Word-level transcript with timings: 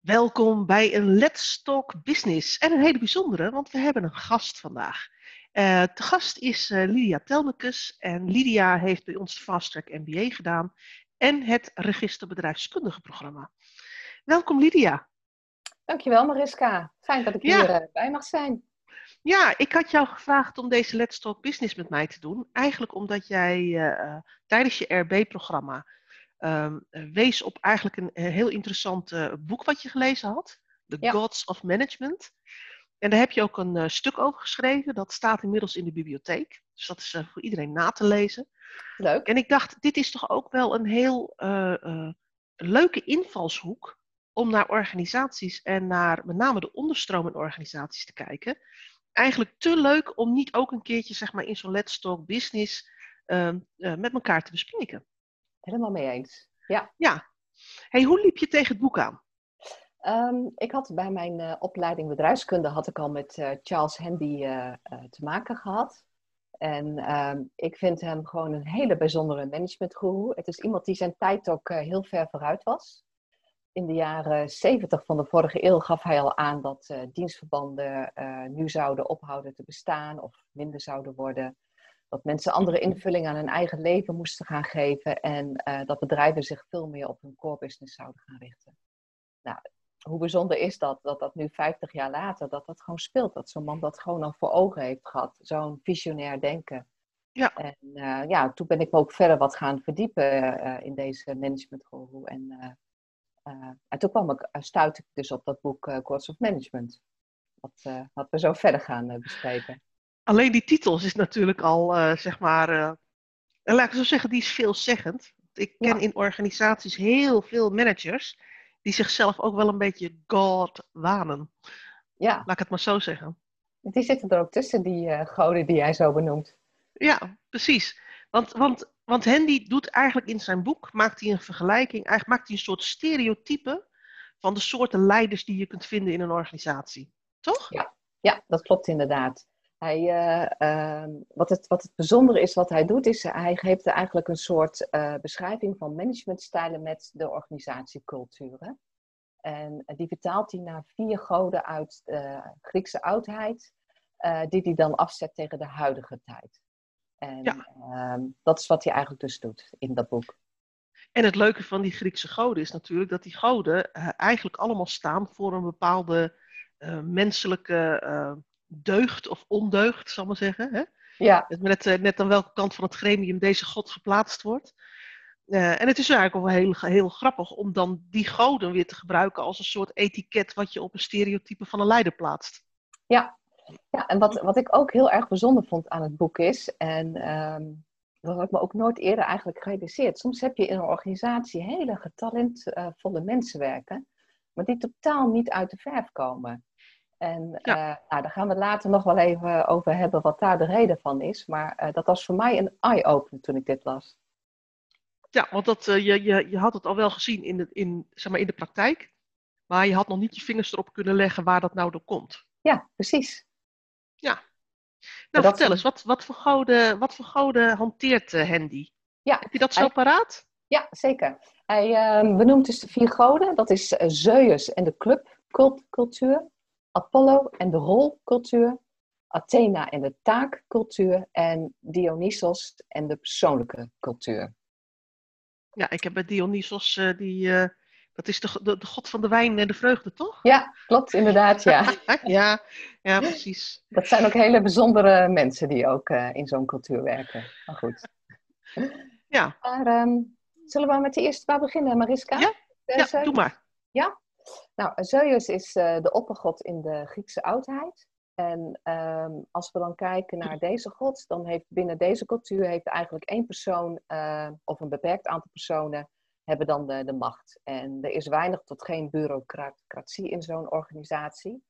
Welkom 0.00 0.66
bij 0.66 0.94
een 0.94 1.14
Let's 1.14 1.62
Talk 1.62 2.02
Business. 2.02 2.58
En 2.58 2.72
een 2.72 2.80
hele 2.80 2.98
bijzondere, 2.98 3.50
want 3.50 3.70
we 3.70 3.78
hebben 3.78 4.02
een 4.02 4.14
gast 4.14 4.60
vandaag. 4.60 5.06
Uh, 5.52 5.82
de 5.94 6.02
gast 6.02 6.38
is 6.38 6.70
uh, 6.70 6.84
Lydia 6.84 7.20
Telmekes. 7.24 7.96
En 7.98 8.30
Lydia 8.30 8.78
heeft 8.78 9.04
bij 9.04 9.14
ons 9.14 9.38
Fast 9.38 9.70
Track 9.70 9.88
MBA 9.88 10.34
gedaan 10.34 10.72
en 11.16 11.42
het 11.42 11.70
Register 11.74 12.28
Bedrijfskundige 12.28 13.00
programma. 13.00 13.50
Welkom 14.24 14.60
Lydia. 14.60 15.08
Dankjewel 15.84 16.26
Mariska. 16.26 16.92
Fijn 17.00 17.24
dat 17.24 17.34
ik 17.34 17.42
ja. 17.42 17.60
hier 17.60 17.70
uh, 17.70 17.86
bij 17.92 18.10
mag 18.10 18.24
zijn. 18.24 18.62
Ja, 19.22 19.54
ik 19.56 19.72
had 19.72 19.90
jou 19.90 20.06
gevraagd 20.06 20.58
om 20.58 20.68
deze 20.68 20.96
Let's 20.96 21.18
Talk 21.18 21.42
Business 21.42 21.74
met 21.74 21.88
mij 21.88 22.06
te 22.06 22.20
doen. 22.20 22.48
Eigenlijk 22.52 22.94
omdat 22.94 23.26
jij 23.26 23.92
tijdens 24.46 24.78
je 24.78 24.94
RB-programma 24.94 25.86
um, 26.40 26.86
wees 26.90 27.42
op 27.42 27.58
eigenlijk 27.60 27.96
een, 27.96 28.10
heel 28.12 28.48
interessant 28.48 29.12
uh, 29.12 29.32
boek 29.38 29.64
wat 29.64 29.82
je 29.82 29.88
gelezen 29.88 30.28
had. 30.28 30.60
The 30.86 30.96
ja. 31.00 31.10
Gods 31.10 31.44
of 31.44 31.62
Management. 31.62 32.30
En 32.98 33.10
daar 33.10 33.18
heb 33.18 33.30
je 33.30 33.42
ook 33.42 33.58
een 33.58 33.76
uh, 33.76 33.88
stuk 33.88 34.18
over 34.18 34.40
geschreven. 34.40 34.94
Dat 34.94 35.12
staat 35.12 35.42
inmiddels 35.42 35.76
in 35.76 35.84
de 35.84 35.92
bibliotheek. 35.92 36.62
Dus 36.74 36.86
dat 36.86 36.98
is 36.98 37.12
uh, 37.12 37.26
voor 37.26 37.42
iedereen 37.42 37.72
na 37.72 37.90
te 37.90 38.04
lezen. 38.04 38.48
Leuk. 38.96 39.26
En 39.26 39.36
ik 39.36 39.48
dacht, 39.48 39.76
dit 39.80 39.96
is 39.96 40.10
toch 40.10 40.30
ook 40.30 40.52
wel 40.52 40.74
een 40.74 40.86
heel 40.86 41.34
leuke 42.56 43.04
invalshoek 43.04 43.98
om 44.32 44.50
naar 44.50 44.68
organisaties 44.68 45.62
en 45.62 45.86
naar 45.86 46.22
met 46.24 46.36
name 46.36 46.60
de 46.60 46.72
onderstroom 46.72 47.26
in 47.26 47.34
organisaties 47.34 48.04
te 48.04 48.12
kijken. 48.12 48.58
Eigenlijk 49.12 49.54
te 49.58 49.76
leuk 49.76 50.18
om 50.18 50.32
niet 50.32 50.54
ook 50.54 50.72
een 50.72 50.82
keertje 50.82 51.14
zeg 51.14 51.32
maar, 51.32 51.44
in 51.44 51.56
zo'n 51.56 51.70
Let's 51.70 51.98
Talk 51.98 52.26
Business 52.26 52.90
ehm, 53.26 53.58
met 53.76 54.12
elkaar 54.12 54.42
te 54.42 54.50
bespreken. 54.50 55.04
Helemaal 55.60 55.90
mee 55.90 56.10
eens. 56.10 56.48
Ja. 56.66 56.92
Ja. 56.96 57.28
Hey, 57.88 58.02
hoe 58.02 58.20
liep 58.20 58.36
je 58.36 58.46
tegen 58.46 58.72
het 58.72 58.82
boek 58.82 58.98
aan? 58.98 59.22
Um, 60.02 60.52
ik 60.54 60.72
had 60.72 60.90
bij 60.94 61.10
mijn 61.10 61.38
uh, 61.38 61.54
opleiding 61.58 62.08
bedrijfskunde 62.08 62.68
had 62.68 62.86
ik 62.86 62.98
al 62.98 63.10
met 63.10 63.36
uh, 63.36 63.50
Charles 63.62 63.96
Handy 63.96 64.44
uh, 64.44 64.72
te 65.10 65.24
maken 65.24 65.56
gehad. 65.56 66.04
En 66.50 67.16
um, 67.16 67.50
ik 67.54 67.76
vind 67.76 68.00
hem 68.00 68.26
gewoon 68.26 68.52
een 68.52 68.66
hele 68.66 68.96
bijzondere 68.96 69.46
managementguru. 69.46 70.32
Het 70.34 70.48
is 70.48 70.58
iemand 70.58 70.84
die 70.84 70.94
zijn 70.94 71.14
tijd 71.18 71.50
ook 71.50 71.68
heel 71.68 72.02
ver 72.02 72.28
vooruit 72.30 72.62
was. 72.62 73.04
In 73.72 73.86
de 73.86 73.92
jaren 73.92 74.48
70 74.48 75.04
van 75.04 75.16
de 75.16 75.24
vorige 75.24 75.64
eeuw 75.64 75.78
gaf 75.78 76.02
hij 76.02 76.20
al 76.20 76.36
aan 76.36 76.62
dat 76.62 76.94
dienstverbanden 77.12 78.12
nu 78.48 78.68
zouden 78.68 79.08
ophouden 79.08 79.54
te 79.54 79.62
bestaan 79.66 80.20
of 80.20 80.44
minder 80.50 80.80
zouden 80.80 81.14
worden 81.14 81.56
dat 82.10 82.24
mensen 82.24 82.52
andere 82.52 82.78
invulling 82.78 83.26
aan 83.26 83.34
hun 83.34 83.48
eigen 83.48 83.80
leven 83.80 84.16
moesten 84.16 84.46
gaan 84.46 84.64
geven 84.64 85.20
en 85.20 85.62
uh, 85.68 85.84
dat 85.84 85.98
bedrijven 85.98 86.42
zich 86.42 86.66
veel 86.68 86.86
meer 86.86 87.08
op 87.08 87.22
hun 87.22 87.34
core 87.34 87.58
business 87.58 87.94
zouden 87.94 88.22
gaan 88.24 88.38
richten. 88.38 88.76
Nou, 89.42 89.58
hoe 90.00 90.18
bijzonder 90.18 90.56
is 90.56 90.78
dat, 90.78 90.98
dat 91.02 91.18
dat 91.18 91.34
nu 91.34 91.48
50 91.52 91.92
jaar 91.92 92.10
later, 92.10 92.48
dat 92.48 92.66
dat 92.66 92.82
gewoon 92.82 92.98
speelt. 92.98 93.34
Dat 93.34 93.50
zo'n 93.50 93.64
man 93.64 93.80
dat 93.80 94.00
gewoon 94.00 94.22
al 94.22 94.34
voor 94.38 94.50
ogen 94.50 94.82
heeft 94.82 95.08
gehad. 95.08 95.36
Zo'n 95.40 95.80
visionair 95.82 96.40
denken. 96.40 96.88
Ja. 97.32 97.54
En 97.54 97.76
uh, 97.80 98.24
ja, 98.28 98.52
toen 98.52 98.66
ben 98.66 98.80
ik 98.80 98.90
me 98.90 98.98
ook 98.98 99.12
verder 99.12 99.38
wat 99.38 99.56
gaan 99.56 99.80
verdiepen 99.80 100.42
uh, 100.42 100.80
in 100.80 100.94
deze 100.94 101.34
managementguru. 101.34 102.24
En, 102.24 102.78
en 103.88 103.98
toen 103.98 104.10
kwam 104.10 104.30
ik, 104.30 104.48
stuitte 104.52 105.00
ik 105.00 105.08
dus 105.14 105.32
op 105.32 105.44
dat 105.44 105.60
boek 105.60 106.00
Course 106.02 106.30
of 106.30 106.38
Management. 106.38 107.00
Wat, 107.54 107.82
wat 108.12 108.30
we 108.30 108.38
zo 108.38 108.52
verder 108.52 108.80
gaan 108.80 109.20
bespreken 109.20 109.82
alleen 110.30 110.52
die 110.52 110.64
titels 110.64 111.04
is 111.04 111.14
natuurlijk 111.14 111.60
al, 111.60 111.96
uh, 111.96 112.16
zeg 112.16 112.38
maar, 112.38 112.70
uh, 112.70 112.92
laat 113.62 113.86
ik 113.86 113.94
zo 113.94 114.02
zeggen, 114.02 114.30
die 114.30 114.40
is 114.40 114.52
veelzeggend. 114.52 115.32
Ik 115.54 115.74
ken 115.78 116.00
in 116.00 116.14
organisaties 116.14 116.96
heel 116.96 117.42
veel 117.42 117.70
managers 117.70 118.38
die 118.80 118.92
zichzelf 118.92 119.40
ook 119.40 119.54
wel 119.54 119.68
een 119.68 119.78
beetje 119.78 120.16
God 120.26 120.88
wanen. 120.92 121.52
Ja. 122.16 122.34
Laat 122.36 122.50
ik 122.50 122.58
het 122.58 122.68
maar 122.68 122.80
zo 122.80 122.98
zeggen. 122.98 123.38
Die 123.80 124.02
zitten 124.02 124.28
er 124.28 124.38
ook 124.38 124.50
tussen, 124.50 124.82
die 124.82 125.08
uh, 125.08 125.26
goden 125.26 125.66
die 125.66 125.76
jij 125.76 125.92
zo 125.92 126.12
benoemt. 126.12 126.56
Ja, 126.92 127.38
precies. 127.48 128.00
Want, 128.30 128.52
want, 128.52 128.92
want 129.04 129.24
Handy 129.24 129.66
doet 129.66 129.90
eigenlijk 129.90 130.28
in 130.28 130.40
zijn 130.40 130.62
boek, 130.62 130.92
maakt 130.92 131.20
hij 131.20 131.30
een 131.30 131.40
vergelijking, 131.40 132.06
eigenlijk 132.06 132.26
maakt 132.26 132.48
hij 132.48 132.56
een 132.56 132.62
soort 132.62 132.82
stereotype 132.82 133.86
van 134.38 134.54
de 134.54 134.60
soorten 134.60 135.06
leiders 135.06 135.44
die 135.44 135.56
je 135.56 135.66
kunt 135.66 135.86
vinden 135.86 136.12
in 136.12 136.20
een 136.20 136.30
organisatie. 136.30 137.12
Toch? 137.40 137.70
Ja, 137.70 137.94
ja 138.20 138.44
dat 138.46 138.62
klopt 138.62 138.86
inderdaad. 138.86 139.48
Hij, 139.80 140.00
uh, 140.58 141.06
wat, 141.34 141.48
het, 141.48 141.66
wat 141.66 141.82
het 141.82 141.92
bijzondere 141.94 142.40
is 142.40 142.54
wat 142.54 142.68
hij 142.68 142.84
doet, 142.84 143.06
is 143.06 143.22
hij 143.22 143.56
geeft 143.56 143.86
eigenlijk 143.86 144.28
een 144.28 144.36
soort 144.36 144.88
uh, 144.90 145.14
beschrijving 145.20 145.76
van 145.78 145.94
managementstijlen 145.94 146.82
met 146.82 147.10
de 147.12 147.30
organisatieculturen. 147.30 148.80
En 149.40 149.82
die 149.96 150.08
vertaalt 150.08 150.52
hij 150.52 150.60
naar 150.60 150.84
vier 150.86 151.18
goden 151.18 151.64
uit 151.64 152.02
de 152.04 152.42
Griekse 152.60 153.02
oudheid, 153.02 153.72
die 154.48 154.60
hij 154.62 154.74
dan 154.74 154.94
afzet 154.94 155.34
tegen 155.34 155.58
de 155.58 155.66
huidige 155.66 156.20
tijd. 156.24 156.60
En 157.18 157.42
ja. 157.42 157.66
Ehm, 157.80 158.22
dat 158.42 158.58
is 158.58 158.66
wat 158.66 158.84
hij 158.84 158.92
eigenlijk 158.92 159.22
dus 159.22 159.38
doet 159.38 159.72
in 159.78 159.94
dat 159.94 160.08
boek. 160.08 160.36
En 161.12 161.24
het 161.24 161.34
leuke 161.34 161.62
van 161.62 161.82
die 161.82 161.92
Griekse 161.92 162.28
goden 162.28 162.62
is 162.62 162.70
natuurlijk 162.70 163.10
dat 163.10 163.22
die 163.22 163.36
goden 163.36 163.92
eigenlijk 164.16 164.56
allemaal 164.56 164.86
staan 164.86 165.28
voor 165.28 165.52
een 165.52 165.62
bepaalde 165.62 166.38
menselijke 167.02 167.98
deugd 168.72 169.28
of 169.28 169.44
ondeugd, 169.48 170.10
zal 170.10 170.22
ik 170.22 170.28
maar 170.28 170.38
zeggen. 170.38 170.74
Hè? 170.74 170.82
Ja. 171.24 171.44
Net, 171.48 171.86
eh, 171.86 171.98
net 171.98 172.20
aan 172.20 172.28
welke 172.28 172.52
kant 172.52 172.74
van 172.74 172.84
het 172.84 172.94
gremium 172.94 173.38
deze 173.38 173.64
god 173.64 173.90
geplaatst 173.90 174.42
wordt. 174.42 174.74
Uh, 175.46 175.80
en 175.80 175.86
het 175.86 175.98
is 175.98 176.10
eigenlijk 176.10 176.46
wel 176.46 176.56
heel, 176.56 176.90
heel 176.90 177.08
grappig 177.08 177.50
om 177.50 177.72
dan 177.72 178.02
die 178.10 178.26
goden 178.26 178.72
weer 178.72 178.86
te 178.86 178.94
gebruiken 178.94 179.42
als 179.42 179.58
een 179.58 179.64
soort 179.64 179.96
etiket 179.96 180.54
wat 180.54 180.72
je 180.72 180.82
op 180.82 180.94
een 180.94 181.00
stereotype 181.00 181.64
van 181.64 181.80
een 181.80 181.86
leider 181.86 182.12
plaatst. 182.12 182.64
Ja, 183.06 183.38
ja 183.90 184.06
en 184.06 184.18
wat, 184.18 184.40
wat 184.40 184.56
ik 184.56 184.76
ook 184.76 184.92
heel 184.92 185.10
erg 185.10 185.28
bijzonder 185.28 185.64
vond 185.64 185.88
aan 185.88 186.02
het 186.02 186.16
boek 186.16 186.38
is, 186.38 186.76
en 186.76 187.28
um, 187.30 187.84
dat 188.20 188.34
had 188.34 188.44
ik 188.44 188.50
me 188.50 188.60
ook 188.60 188.74
nooit 188.74 188.98
eerder 188.98 189.24
eigenlijk 189.24 189.62
gerealiseerd. 189.62 190.18
Soms 190.18 190.40
heb 190.40 190.56
je 190.56 190.66
in 190.66 190.76
een 190.76 190.84
organisatie 190.84 191.62
hele 191.62 191.96
getalentvolle 191.96 193.20
mensen 193.20 193.60
werken, 193.60 194.06
maar 194.52 194.64
die 194.64 194.76
totaal 194.76 195.28
niet 195.28 195.50
uit 195.50 195.70
de 195.70 195.76
verf 195.76 196.12
komen. 196.12 196.64
En 197.20 197.58
ja. 197.62 197.90
uh, 197.90 197.96
nou, 198.08 198.22
daar 198.22 198.30
gaan 198.30 198.48
we 198.48 198.54
later 198.54 198.90
nog 198.90 199.02
wel 199.02 199.16
even 199.16 199.66
over 199.66 199.96
hebben 199.96 200.20
wat 200.20 200.38
daar 200.38 200.58
de 200.58 200.64
reden 200.64 200.98
van 201.00 201.20
is. 201.20 201.46
Maar 201.46 201.82
uh, 201.82 201.92
dat 201.92 202.06
was 202.06 202.24
voor 202.24 202.34
mij 202.34 202.58
een 202.58 202.76
eye-opener 202.80 203.42
toen 203.42 203.56
ik 203.56 203.66
dit 203.66 203.84
las. 203.84 204.16
Ja, 205.30 205.46
want 205.50 205.64
dat, 205.64 205.86
uh, 205.86 206.06
je, 206.06 206.22
je, 206.22 206.50
je 206.50 206.58
had 206.58 206.72
het 206.72 206.86
al 206.86 206.96
wel 206.96 207.10
gezien 207.10 207.44
in 207.44 207.56
de, 207.56 207.66
in, 207.70 208.06
zeg 208.10 208.32
maar 208.32 208.40
in 208.40 208.46
de 208.46 208.52
praktijk. 208.52 209.12
Maar 209.66 209.86
je 209.86 209.94
had 209.94 210.08
nog 210.08 210.18
niet 210.18 210.36
je 210.36 210.42
vingers 210.42 210.72
erop 210.72 210.92
kunnen 210.92 211.14
leggen 211.14 211.44
waar 211.44 211.60
dat 211.60 211.74
nou 211.74 211.90
door 211.90 212.04
komt. 212.04 212.46
Ja, 212.60 212.88
precies. 212.94 213.46
Ja. 214.14 214.42
Nou, 215.30 215.44
vertel 215.46 215.70
eens, 215.70 215.82
wat, 215.82 216.02
wat, 216.02 216.24
voor 216.24 216.34
goden, 216.34 216.98
wat 216.98 217.14
voor 217.14 217.24
goden 217.24 217.76
hanteert 217.76 218.32
Handy? 218.32 218.90
Ja, 219.22 219.36
Heb 219.40 219.52
je 219.52 219.58
dat 219.58 219.74
zo 219.74 219.80
hij, 219.80 219.90
paraat? 219.90 220.46
Ja, 220.66 220.86
zeker. 220.90 221.38
Hij 221.66 221.94
ehm, 221.94 222.36
benoemt 222.36 222.66
dus 222.66 222.80
de 222.80 222.88
vier 222.88 223.08
goden. 223.08 223.54
Dat 223.54 223.70
is 223.70 223.88
Zeus 224.06 224.72
en 224.72 224.84
de 224.84 224.96
clubcultuur. 224.96 226.48
Apollo 226.92 227.48
en 227.56 227.70
de 227.70 227.76
rolcultuur, 227.76 228.78
Athena 229.26 229.88
en 229.88 230.00
de 230.00 230.14
taakcultuur 230.22 231.28
en 231.32 231.74
Dionysos 231.78 232.74
en 232.88 233.06
de 233.06 233.16
persoonlijke 233.16 233.90
cultuur. 234.00 234.54
Ja, 235.72 235.90
ik 235.90 236.02
heb 236.02 236.12
bij 236.12 236.24
Dionysos, 236.24 236.96
uh, 236.96 237.16
die, 237.16 237.46
uh, 237.46 237.64
dat 238.12 238.28
is 238.28 238.40
de, 238.40 238.60
de, 238.62 238.78
de, 238.78 238.86
god 238.86 239.08
van 239.08 239.20
de 239.20 239.28
wijn 239.28 239.58
en 239.58 239.66
de 239.66 239.74
vreugde, 239.74 240.12
toch? 240.12 240.38
Ja, 240.42 240.74
klopt, 240.86 241.12
inderdaad, 241.12 241.62
ja. 241.62 241.94
ja, 242.22 242.62
ja, 243.02 243.18
precies. 243.18 243.84
Dat 243.88 244.06
zijn 244.06 244.24
ook 244.24 244.32
hele 244.32 244.62
bijzondere 244.62 245.28
mensen 245.28 245.68
die 245.68 245.86
ook 245.86 246.08
uh, 246.08 246.30
in 246.32 246.46
zo'n 246.46 246.66
cultuur 246.66 247.02
werken. 247.02 247.44
Maar 247.66 247.76
goed. 247.76 248.08
Ja. 249.28 249.56
Maar, 249.60 249.86
um, 249.86 250.36
zullen 250.64 250.88
we 250.88 250.98
met 250.98 251.14
de 251.14 251.20
eerste 251.20 251.44
paar 251.44 251.60
beginnen, 251.60 251.96
Mariska? 251.96 252.38
Ja, 252.38 252.54
ja 252.84 253.22
doe 253.24 253.34
maar. 253.34 253.62
Ja? 253.90 254.20
Nou, 254.74 255.04
Zeus 255.04 255.48
is 255.48 255.74
uh, 255.74 256.00
de 256.00 256.12
oppergod 256.12 256.60
in 256.60 256.80
de 256.80 257.06
Griekse 257.06 257.42
oudheid. 257.42 258.08
En 258.34 258.80
um, 258.84 259.46
als 259.50 259.70
we 259.72 259.78
dan 259.78 259.94
kijken 259.94 260.38
naar 260.38 260.58
deze 260.58 260.90
god, 260.90 261.24
dan 261.26 261.46
heeft 261.46 261.64
binnen 261.68 261.98
deze 261.98 262.24
cultuur 262.24 262.66
heeft 262.66 262.86
eigenlijk 262.86 263.24
één 263.24 263.46
persoon 263.46 264.00
uh, 264.08 264.50
of 264.64 264.80
een 264.80 264.88
beperkt 264.88 265.26
aantal 265.26 265.50
personen 265.52 266.08
hebben 266.44 266.66
dan 266.66 266.86
de, 266.86 267.04
de 267.04 267.12
macht. 267.12 267.60
En 267.64 267.98
er 268.00 268.10
is 268.10 268.26
weinig 268.26 268.62
tot 268.62 268.84
geen 268.84 269.10
bureaucratie 269.10 270.28
in 270.28 270.42
zo'n 270.42 270.70
organisatie. 270.70 271.64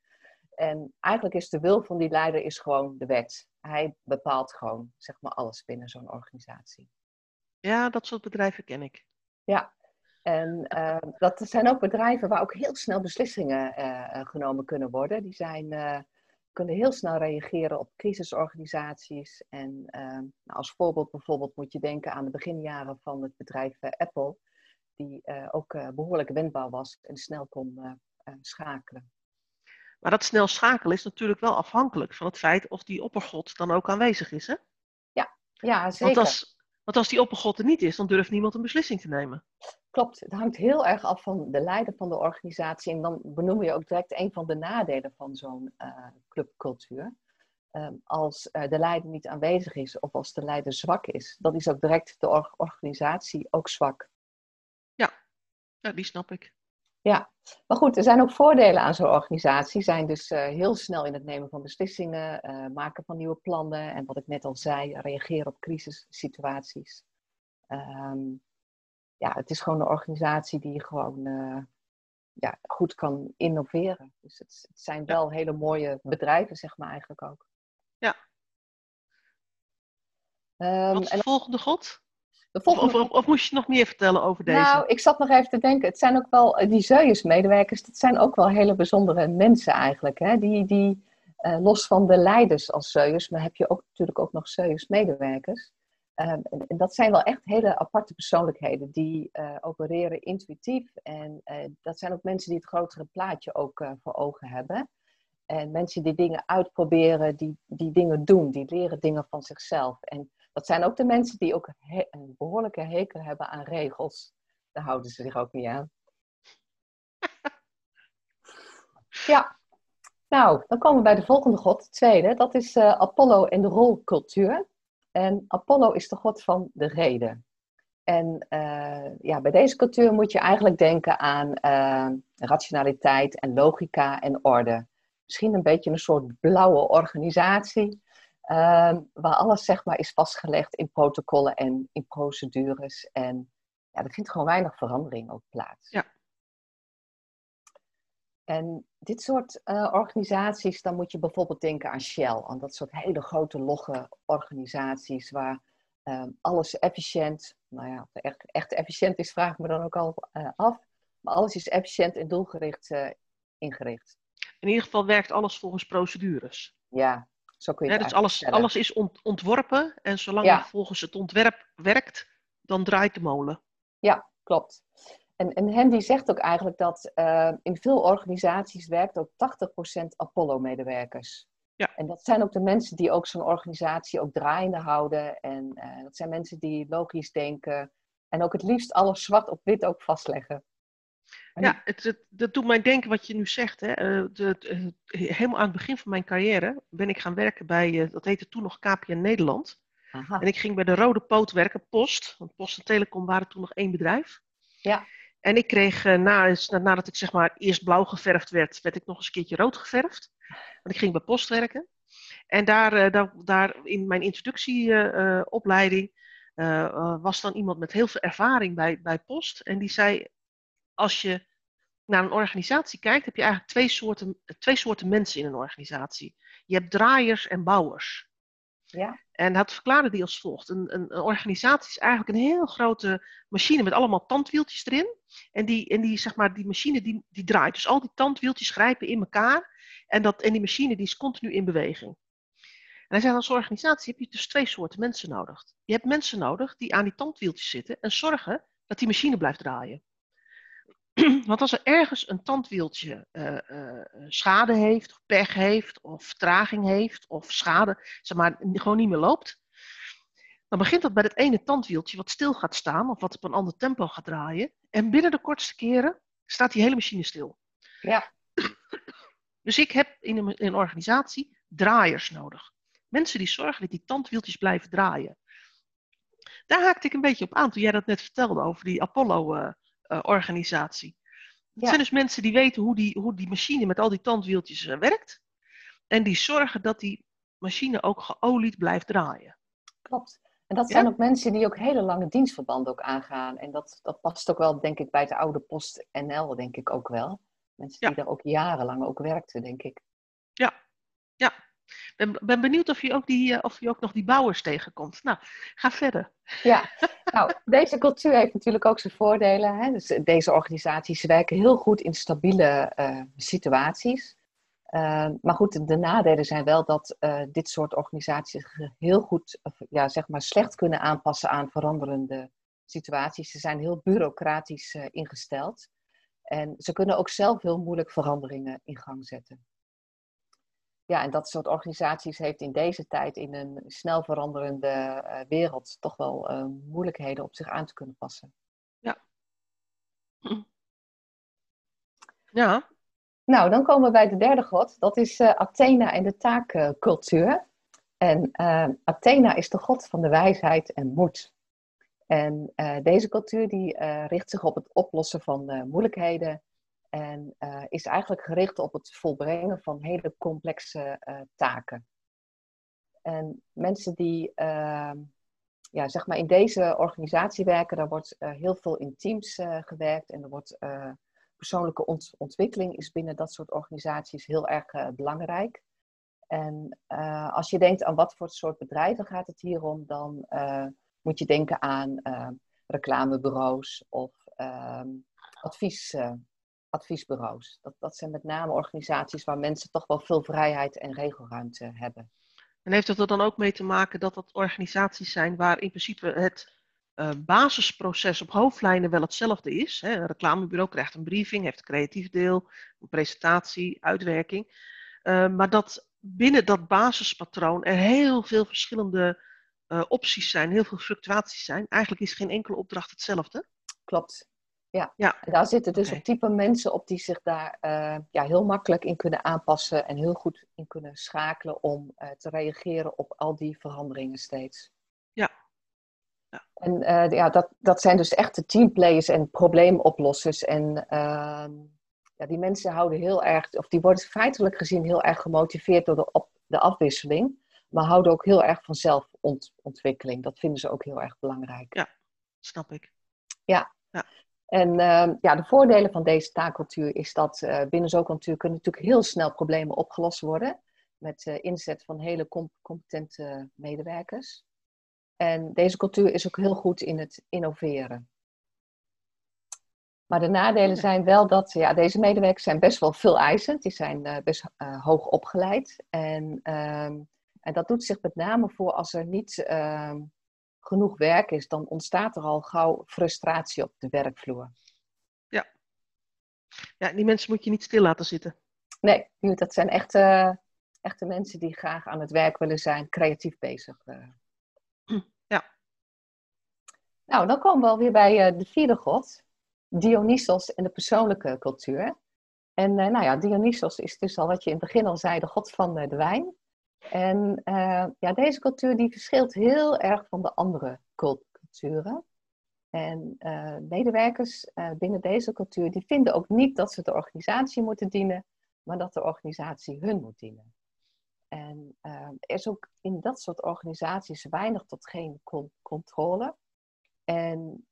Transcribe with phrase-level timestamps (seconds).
[0.55, 3.49] En eigenlijk is de wil van die leider is gewoon de wet.
[3.61, 6.91] Hij bepaalt gewoon zeg maar alles binnen zo'n organisatie.
[7.61, 9.05] Ja, dat soort bedrijven ken ik.
[9.45, 9.75] Ja,
[10.23, 15.23] en uh, dat zijn ook bedrijven waar ook heel snel beslissingen uh, genomen kunnen worden.
[15.23, 15.99] Die zijn, uh,
[16.53, 19.45] kunnen heel snel reageren op crisisorganisaties.
[19.49, 23.81] En ehm, nou, als voorbeeld bijvoorbeeld moet je denken aan de beginjaren van het bedrijf
[23.81, 24.37] Apple.
[24.97, 27.99] Die ook behoorlijk wendbaar was en snel kon
[28.41, 29.11] schakelen.
[30.01, 33.71] Maar dat snel schakelen is natuurlijk wel afhankelijk van het feit of die oppergod dan
[33.71, 34.55] ook aanwezig is, hè?
[35.13, 36.15] Ja, ja zeker.
[36.15, 36.60] Want als,
[36.91, 39.45] want als die oppergod er niet is, dan durft niemand een beslissing te nemen.
[39.91, 42.93] Klopt, het hangt heel erg af van de leider van de organisatie.
[42.93, 47.15] En dan benoem je ook direct een van de nadelen van zo'n uh, clubcultuur.
[47.71, 51.55] Ehm, als uh, de leider niet aanwezig is of als de leider zwak is, dan
[51.55, 54.11] is ook direct de organisatie ook zwak.
[54.95, 55.11] Ja.
[55.81, 56.53] ja, die snap ik.
[57.03, 57.31] Ja,
[57.67, 59.83] maar goed, er zijn ook voordelen aan zo'n organisatie.
[59.83, 63.95] Zijn dus uh, heel snel in het nemen van beslissingen, uh, maken van nieuwe plannen
[63.95, 67.05] en wat ik net al zei, reageren op crisissituaties.
[67.69, 68.43] Um,
[69.17, 71.63] ja, het is gewoon een organisatie die gewoon uh,
[72.33, 74.15] ja, goed kan innoveren.
[74.21, 77.47] Dus het, het zijn wel hele mooie bedrijven, zeg maar eigenlijk ook.
[77.99, 78.17] Ja.
[80.57, 81.23] Um, wat is de en...
[81.23, 82.03] volgende god?
[82.53, 84.59] Of, of, of, moest je nog meer vertellen over deze?
[84.59, 85.89] Nou, ik zat nog even te denken.
[85.89, 90.19] Het zijn ook wel, eh, die Zeus-medewerkers, dat zijn ook wel hele bijzondere mensen eigenlijk.
[90.19, 90.39] Hè?
[90.39, 91.05] Die, die
[91.41, 95.73] uh, los van de leiders als Zeus, maar heb je ook natuurlijk ook nog Zeus-medewerkers.
[96.15, 100.95] Um, en, dat zijn wel echt hele aparte persoonlijkheden die uh, opereren intuïtief.
[101.03, 101.43] En
[101.83, 104.89] dat zijn ook mensen die het grotere plaatje ook voor ogen hebben.
[105.47, 110.03] En mensen die dingen uitproberen, die, die dingen doen, die leren dingen van zichzelf.
[110.03, 111.73] En dat zijn ook de mensen die ook
[112.11, 114.33] een behoorlijke hekel hebben aan regels.
[114.73, 115.91] Daar houden ze zich ook niet aan.
[119.27, 119.59] Ja,
[120.29, 122.35] nou, dan komen we bij de volgende god, de tweede.
[122.35, 124.67] Dat is uh, Apollo en de rolcultuur.
[125.11, 127.45] En Apollo is de god van de reden.
[128.05, 134.21] En uh, ja, bij deze cultuur moet je eigenlijk denken aan uh, rationaliteit en logica
[134.21, 134.87] en orde.
[135.25, 138.03] Misschien een beetje een soort blauwe organisatie
[139.13, 143.09] waar alles zeg maar is vastgelegd in protocollen en in procedures.
[143.13, 143.53] En
[143.91, 145.91] ja, er vindt gewoon weinig verandering ook plaats.
[145.91, 146.05] Ja.
[148.45, 152.43] En dit soort uh, organisaties, dan moet je bijvoorbeeld denken aan Shell.
[152.47, 155.63] Aan dat soort hele grote logge organisaties waar
[156.05, 160.15] um, alles efficiënt, nou ja, echt, echt efficiënt is, vraag ik me dan ook al
[160.33, 160.79] uh, af.
[161.21, 163.11] Maar alles is efficiënt en doelgericht uh,
[163.59, 164.19] ingericht.
[164.61, 166.77] In ieder geval werkt alles volgens procedures.
[166.89, 167.29] Ja,
[167.63, 168.93] zo kun je dus alles, alles is
[169.23, 170.57] ontworpen en zolang ja.
[170.57, 172.29] je volgens het ontwerp werkt,
[172.61, 173.61] dan draait de molen.
[173.99, 174.83] Ja, klopt.
[175.37, 179.31] En, en Handy zegt ook eigenlijk dat uh, in veel organisaties werkt ook
[180.03, 181.49] 80% Apollo-medewerkers.
[181.75, 181.95] Ja.
[181.97, 185.41] En dat zijn ook de mensen die ook zo'n organisatie ook draaiende houden.
[185.41, 187.93] En uh, dat zijn mensen die logisch denken
[188.29, 190.65] en ook het liefst alles zwart op wit ook vastleggen.
[191.61, 193.81] Ja, het, het, dat doet mij denken wat je nu zegt.
[193.81, 193.89] Hè.
[193.89, 197.91] Uh, de, de, helemaal aan het begin van mijn carrière ben ik gaan werken bij,
[197.91, 199.81] uh, dat heette toen nog KPN Nederland.
[200.11, 200.41] Aha.
[200.41, 202.35] En ik ging bij de Rode Poot werken, Post.
[202.39, 204.41] Want Post en Telecom waren toen nog één bedrijf.
[204.81, 205.07] Ja.
[205.41, 209.17] En ik kreeg, na, nadat ik zeg maar eerst blauw geverfd werd, werd ik nog
[209.17, 210.33] eens een keertje rood geverfd.
[210.83, 211.87] Want ik ging bij Post werken.
[212.47, 216.11] En daar, daar, daar in mijn introductieopleiding
[217.21, 219.61] was dan iemand met heel veel ervaring bij, bij Post.
[219.61, 220.27] En die zei,
[220.95, 221.47] als je
[222.11, 226.37] naar een organisatie kijkt, heb je eigenlijk twee soorten, twee soorten mensen in een organisatie.
[226.67, 228.29] Je hebt draaiers en bouwers.
[228.85, 229.21] Ja.
[229.33, 230.69] En dat verklaarde die als volgt.
[230.69, 235.17] Een, een, een, organisatie is eigenlijk een heel grote machine met allemaal tandwieltjes erin.
[235.53, 237.75] En die, en die, zeg maar, die machine die, die draait.
[237.75, 239.79] Dus al die tandwieltjes grijpen in elkaar.
[240.07, 242.17] En, dat, en die machine die is continu in beweging.
[243.11, 245.65] En hij zegt, als organisatie heb je dus twee soorten mensen nodig.
[245.85, 249.59] Je hebt mensen nodig die aan die tandwieltjes zitten en zorgen dat die machine blijft
[249.59, 250.03] draaien.
[251.47, 256.87] Want als er ergens een tandwieltje uh, uh, schade heeft, of pech heeft, of vertraging
[256.87, 259.61] heeft, of schade, zeg maar, gewoon niet meer loopt,
[260.69, 263.53] dan begint dat bij het ene tandwieltje wat stil gaat staan, of wat op een
[263.53, 264.73] ander tempo gaat draaien.
[264.91, 267.59] En binnen de kortste keren staat die hele machine stil.
[268.01, 268.33] Ja.
[269.63, 272.73] Dus ik heb in een, in een organisatie draaiers nodig.
[273.09, 275.37] Mensen die zorgen dat die tandwieltjes blijven draaien.
[276.67, 279.57] Daar haakte ik een beetje op aan toen jij dat net vertelde over die Apollo.
[279.57, 279.73] Uh, uh,
[280.23, 281.17] organisatie.
[281.75, 284.87] Het zijn dus mensen die weten hoe die, hoe die machine met al die tandwieltjes
[284.87, 285.43] uh, werkt.
[286.07, 287.25] En die zorgen dat die
[287.59, 289.59] machine ook geolied blijft draaien.
[290.03, 290.41] Klopt.
[290.67, 293.59] En dat zijn ook mensen die ook hele lange dienstverbanden ook aangaan.
[293.59, 296.91] En dat, dat past ook wel, denk ik, bij de oude Post NL, denk ik
[296.91, 297.41] ook wel.
[297.75, 298.15] Mensen die ja.
[298.15, 300.01] daar ook jarenlang ook werkten, denk ik.
[300.53, 300.73] Ja,
[301.37, 301.53] ja.
[302.17, 305.23] Ben, ben benieuwd of je, ook die, uh, of je ook nog die bouwers tegenkomt.
[305.23, 305.39] Nou,
[305.75, 306.33] ga verder.
[306.63, 306.91] Ja,
[307.33, 309.79] nou, deze cultuur heeft natuurlijk ook zijn voordelen.
[309.79, 309.93] Hè?
[309.93, 314.39] Dus deze organisaties werken heel goed in stabiele uh, situaties.
[314.91, 318.67] Uh, maar goed, de nadelen zijn wel dat uh, dit soort organisaties
[318.99, 319.61] heel goed,
[319.91, 322.51] ja, zeg maar slecht kunnen aanpassen aan veranderende
[322.85, 323.51] situaties.
[323.51, 325.89] Ze zijn heel bureaucratisch ingesteld.
[326.43, 329.65] En ze kunnen ook zelf heel moeilijk veranderingen in gang zetten.
[331.11, 334.87] Ja, en dat soort organisaties heeft in deze tijd in een snel veranderende
[335.27, 338.53] uh, wereld toch wel uh, moeilijkheden op zich aan te kunnen passen.
[338.99, 339.17] Ja.
[342.53, 342.89] Ja.
[343.45, 345.01] Nou, dan komen we bij de derde god.
[345.01, 347.67] Dat is uh, Athena en de taakcultuur.
[348.17, 348.51] En
[349.05, 351.53] Athena is de god van de wijsheid en moed.
[352.27, 356.63] En deze cultuur die richt zich op het oplossen van moeilijkheden
[357.11, 362.07] en uh, is eigenlijk gericht op het volbrengen van hele complexe uh, taken.
[363.23, 365.13] En mensen die uh,
[365.91, 370.31] ja, zeg maar in deze organisatie werken, daar wordt eh, heel veel in teams gewerkt
[370.31, 370.79] en er wordt
[371.57, 375.83] persoonlijke ont ontwikkeling is binnen dat soort organisaties heel erg belangrijk.
[376.47, 376.99] En
[377.53, 380.47] als je denkt aan wat voor soort bedrijven gaat het hier om, dan
[381.21, 382.23] moet je denken aan
[382.87, 385.09] reclamebureaus of ehm,
[385.61, 386.17] advies
[386.91, 387.79] adviesbureaus.
[387.83, 392.31] Dat, dat zijn met name organisaties waar mensen toch wel veel vrijheid en regelruimte hebben.
[392.83, 395.89] En heeft het er dan ook mee te maken dat dat organisaties zijn waar in
[395.89, 396.73] principe het
[397.15, 400.01] uh, basisproces op hoofdlijnen wel hetzelfde is?
[400.01, 400.15] Hè?
[400.15, 402.71] Een reclamebureau krijgt een briefing, heeft een creatief deel,
[403.01, 404.89] een presentatie, uitwerking.
[405.23, 409.43] Uh, maar dat binnen dat basispatroon er heel veel verschillende
[409.89, 411.87] uh, opties zijn, heel veel fluctuaties zijn.
[411.89, 413.69] Eigenlijk is geen enkele opdracht hetzelfde.
[414.05, 414.49] Klopt.
[414.91, 415.13] Ja.
[415.17, 415.41] ja.
[415.41, 416.21] En daar zitten dus okay.
[416.21, 420.35] type mensen op die zich daar uh, ja, heel makkelijk in kunnen aanpassen en heel
[420.35, 424.91] goed in kunnen schakelen om uh, te reageren op al die veranderingen steeds.
[425.33, 425.51] Ja.
[426.49, 426.65] ja.
[426.75, 430.65] En uh, ja, dat, dat zijn dus echte teamplayers en probleemoplossers.
[430.65, 431.73] En ehm,
[432.37, 436.17] ja, die mensen houden heel erg, of die worden feitelijk gezien heel erg gemotiveerd door
[436.17, 440.43] de, op, de afwisseling, maar houden ook heel erg van zelfontwikkeling.
[440.43, 441.95] Dat vinden ze ook heel erg belangrijk.
[441.97, 442.09] Ja,
[442.61, 443.13] snap ik.
[443.65, 443.93] Ja.
[444.11, 444.25] ja.
[444.71, 448.79] En uh, ja, de voordelen van deze taakcultuur is dat uh, binnen zo'n cultuur kunnen
[448.79, 450.81] natuurlijk heel snel problemen opgelost worden.
[451.19, 454.65] Met uh, inzet van hele com competente medewerkers.
[455.37, 458.29] En deze cultuur is ook heel goed in het innoveren.
[460.27, 463.83] Maar de nadelen zijn wel dat ja, deze medewerkers zijn best wel veel eisend.
[463.83, 464.65] Die zijn best
[465.01, 466.05] hoog opgeleid.
[466.11, 467.21] En, ehm,
[467.61, 470.21] en dat doet zich met name voor als er niet ehm,
[470.81, 474.71] genoeg werk is, dan ontstaat er al gauw frustratie op de werkvloer.
[475.49, 475.67] Ja.
[476.99, 478.57] Ja, die mensen moet je niet stil laten zitten.
[479.01, 480.59] Nee, dat zijn echte,
[481.01, 484.03] echte mensen die graag aan het werk willen zijn, creatief bezig.
[484.05, 484.27] Eh.
[485.47, 485.65] Ja.
[487.27, 489.43] Nou, dan komen we alweer bij eh, de vierde god,
[489.89, 492.17] Dionysos en de persoonlijke cultuur.
[492.75, 495.41] En uh, nou ja, Dionysos is dus al wat je in het begin al zei,
[495.41, 496.55] de god van de wijn.
[497.01, 502.25] En uh, ja, deze cultuur die verschilt heel erg van de andere culturen.
[502.91, 507.83] En uh, medewerkers uh, binnen deze cultuur die vinden ook niet dat ze de organisatie
[507.83, 508.45] moeten dienen,
[508.83, 510.75] maar dat de organisatie hun moet dienen.
[511.49, 515.41] En er is ook in dat soort organisaties weinig tot geen
[515.83, 516.57] controle.
[517.25, 517.87] En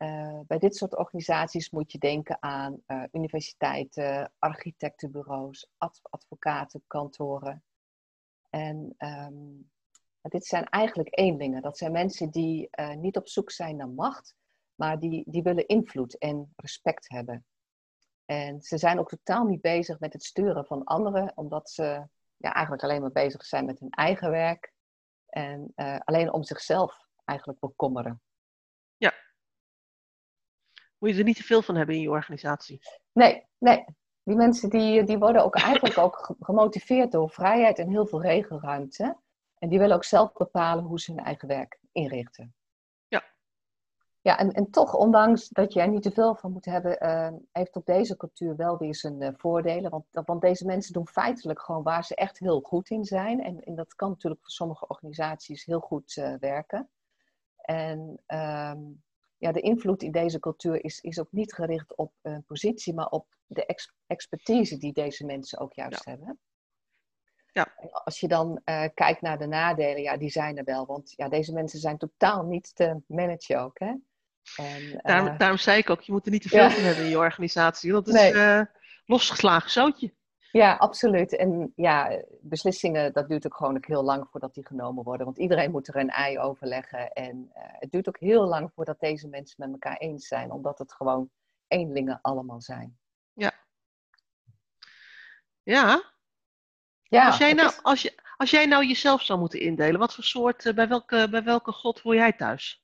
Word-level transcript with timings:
bij 0.46 0.58
dit 0.58 0.76
soort 0.76 0.96
organisaties 0.96 1.70
moet 1.70 1.92
je 1.92 1.98
denken 1.98 2.42
aan 2.42 2.82
universiteiten, 3.12 4.32
architectenbureaus, 4.38 5.70
ad 5.78 6.00
advocatenkantoren. 6.02 7.62
En 8.50 8.94
um, 8.98 9.70
dit 10.22 10.46
zijn 10.46 10.64
eigenlijk 10.64 11.18
eenlingen. 11.18 11.62
Dat 11.62 11.78
zijn 11.78 11.92
mensen 11.92 12.30
die 12.30 12.68
uh, 12.80 12.94
niet 12.94 13.16
op 13.16 13.28
zoek 13.28 13.50
zijn 13.50 13.76
naar 13.76 13.88
macht, 13.88 14.34
maar 14.74 14.98
die, 14.98 15.24
die 15.26 15.42
willen 15.42 15.66
invloed 15.66 16.18
en 16.18 16.52
respect 16.56 17.08
hebben. 17.08 17.46
En 18.24 18.62
ze 18.62 18.78
zijn 18.78 18.98
ook 18.98 19.08
totaal 19.08 19.44
niet 19.44 19.60
bezig 19.60 19.98
met 19.98 20.12
het 20.12 20.24
sturen 20.24 20.64
van 20.66 20.84
anderen, 20.84 21.32
omdat 21.34 21.70
ze 21.70 22.06
ja, 22.36 22.52
eigenlijk 22.52 22.82
alleen 22.82 23.00
maar 23.00 23.12
bezig 23.12 23.44
zijn 23.44 23.64
met 23.64 23.78
hun 23.78 23.90
eigen 23.90 24.30
werk 24.30 24.72
en 25.26 25.72
uh, 25.76 25.98
alleen 25.98 26.32
om 26.32 26.44
zichzelf 26.44 27.06
eigenlijk 27.24 27.60
bekommeren. 27.60 28.22
Ja. 28.96 29.14
Moet 30.98 31.10
je 31.10 31.18
er 31.18 31.24
niet 31.24 31.36
te 31.36 31.42
veel 31.42 31.62
van 31.62 31.74
hebben 31.74 31.94
in 31.94 32.00
je 32.00 32.10
organisatie? 32.10 32.80
Nee, 33.12 33.46
nee. 33.58 33.84
Die 34.28 34.36
mensen 34.36 34.70
die, 34.70 35.04
die 35.04 35.18
worden 35.18 35.44
ook 35.44 35.56
eigenlijk 35.56 35.98
ook 35.98 36.36
gemotiveerd 36.40 37.12
door 37.12 37.30
vrijheid 37.30 37.78
en 37.78 37.88
heel 37.88 38.06
veel 38.06 38.22
regelruimte. 38.22 39.16
En 39.58 39.68
die 39.68 39.78
willen 39.78 39.96
ook 39.96 40.04
zelf 40.04 40.32
bepalen 40.32 40.84
hoe 40.84 41.00
ze 41.00 41.12
hun 41.12 41.24
eigen 41.24 41.48
werk 41.48 41.78
inrichten. 41.92 42.54
Ja. 43.06 43.24
Ja, 44.20 44.38
en, 44.38 44.52
en 44.52 44.70
toch, 44.70 44.94
ondanks 44.94 45.48
dat 45.48 45.72
je 45.72 45.80
er 45.80 45.88
niet 45.88 46.02
te 46.02 46.10
veel 46.10 46.34
van 46.34 46.52
moet 46.52 46.64
hebben, 46.64 47.04
uh, 47.04 47.38
heeft 47.52 47.76
ook 47.76 47.86
deze 47.86 48.16
cultuur 48.16 48.56
wel 48.56 48.78
weer 48.78 48.94
zijn 48.94 49.22
uh, 49.22 49.28
voordelen. 49.36 49.90
Want, 49.90 50.04
want 50.10 50.40
deze 50.40 50.66
mensen 50.66 50.92
doen 50.92 51.08
feitelijk 51.08 51.60
gewoon 51.60 51.82
waar 51.82 52.04
ze 52.04 52.14
echt 52.14 52.38
heel 52.38 52.60
goed 52.60 52.90
in 52.90 53.04
zijn. 53.04 53.42
En, 53.42 53.60
en 53.60 53.74
dat 53.74 53.94
kan 53.94 54.08
natuurlijk 54.08 54.42
voor 54.42 54.50
sommige 54.50 54.86
organisaties 54.86 55.64
heel 55.64 55.80
goed 55.80 56.16
uh, 56.16 56.34
werken. 56.38 56.90
En 57.56 58.22
um, 58.26 59.02
ja, 59.38 59.52
de 59.52 59.60
invloed 59.60 60.02
in 60.02 60.12
deze 60.12 60.38
cultuur 60.40 60.84
is, 60.84 61.00
is 61.00 61.18
ook 61.18 61.32
niet 61.32 61.54
gericht 61.54 61.96
op 61.96 62.12
een 62.22 62.44
positie, 62.44 62.94
maar 62.94 63.08
op 63.08 63.26
de 63.46 63.66
ex 63.66 63.92
expertise 64.06 64.78
die 64.78 64.92
deze 64.92 65.24
mensen 65.24 65.58
ook 65.58 65.72
juist 65.72 66.04
ja. 66.04 66.10
hebben. 66.10 66.38
Ja. 67.52 67.72
En 67.76 67.90
als 67.90 68.20
je 68.20 68.28
dan 68.28 68.60
uh, 68.64 68.84
kijkt 68.94 69.20
naar 69.20 69.38
de 69.38 69.46
nadelen, 69.46 70.02
ja, 70.02 70.16
die 70.16 70.30
zijn 70.30 70.56
er 70.56 70.64
wel. 70.64 70.86
Want 70.86 71.12
ja, 71.16 71.28
deze 71.28 71.52
mensen 71.52 71.78
zijn 71.78 71.98
totaal 71.98 72.42
niet 72.42 72.74
te 72.74 73.00
managen 73.06 73.60
ook. 73.60 73.78
Hè? 73.78 73.94
En, 74.56 74.82
uh, 74.82 74.98
daarom, 75.02 75.38
daarom, 75.38 75.58
zei 75.58 75.78
ik 75.78 75.90
ook, 75.90 76.00
je 76.00 76.12
moet 76.12 76.26
er 76.26 76.32
niet 76.32 76.42
te 76.42 76.48
veel 76.48 76.62
ja. 76.62 76.70
van 76.70 76.82
hebben 76.82 77.04
in 77.04 77.10
je 77.10 77.18
organisatie. 77.18 77.92
Dat 77.92 78.08
is 78.08 78.14
nee. 78.14 78.32
uh, 78.32 78.62
losgeslagen 79.04 79.70
zootje. 79.70 80.14
Ja, 80.52 80.74
absoluut. 80.74 81.36
En 81.36 81.72
ja, 81.76 82.22
beslissingen, 82.40 83.12
dat 83.12 83.28
duurt 83.28 83.46
ook 83.46 83.54
gewoon 83.54 83.76
ook 83.76 83.86
heel 83.86 84.02
lang 84.02 84.28
voordat 84.30 84.54
die 84.54 84.66
genomen 84.66 85.04
worden. 85.04 85.26
Want 85.26 85.38
iedereen 85.38 85.70
moet 85.70 85.88
er 85.88 85.96
een 85.96 86.10
ei 86.10 86.38
overleggen. 86.38 87.12
En 87.12 87.36
uh, 87.56 87.62
het 87.62 87.90
duurt 87.90 88.08
ook 88.08 88.18
heel 88.18 88.44
lang 88.44 88.70
voordat 88.74 89.00
deze 89.00 89.28
mensen 89.28 89.56
met 89.58 89.72
elkaar 89.72 89.96
eens 89.96 90.26
zijn. 90.26 90.50
Omdat 90.50 90.78
het 90.78 90.92
gewoon 90.92 91.30
eenlingen 91.66 92.18
allemaal 92.22 92.60
zijn. 92.60 92.98
Ja. 93.32 93.52
Ja. 95.62 96.02
ja 97.02 97.26
als, 97.26 97.38
jij 97.38 97.52
nou, 97.52 97.68
is... 97.68 97.82
als, 97.82 98.02
je, 98.02 98.18
als 98.36 98.50
jij 98.50 98.66
nou 98.66 98.86
jezelf 98.86 99.22
zou 99.22 99.38
moeten 99.38 99.60
indelen, 99.60 100.00
wat 100.00 100.14
voor 100.14 100.24
soort, 100.24 100.64
uh, 100.64 100.74
bij, 100.74 100.88
welke, 100.88 101.26
bij 101.30 101.42
welke 101.42 101.72
god 101.72 102.00
hoor 102.00 102.14
jij 102.14 102.32
thuis? 102.32 102.82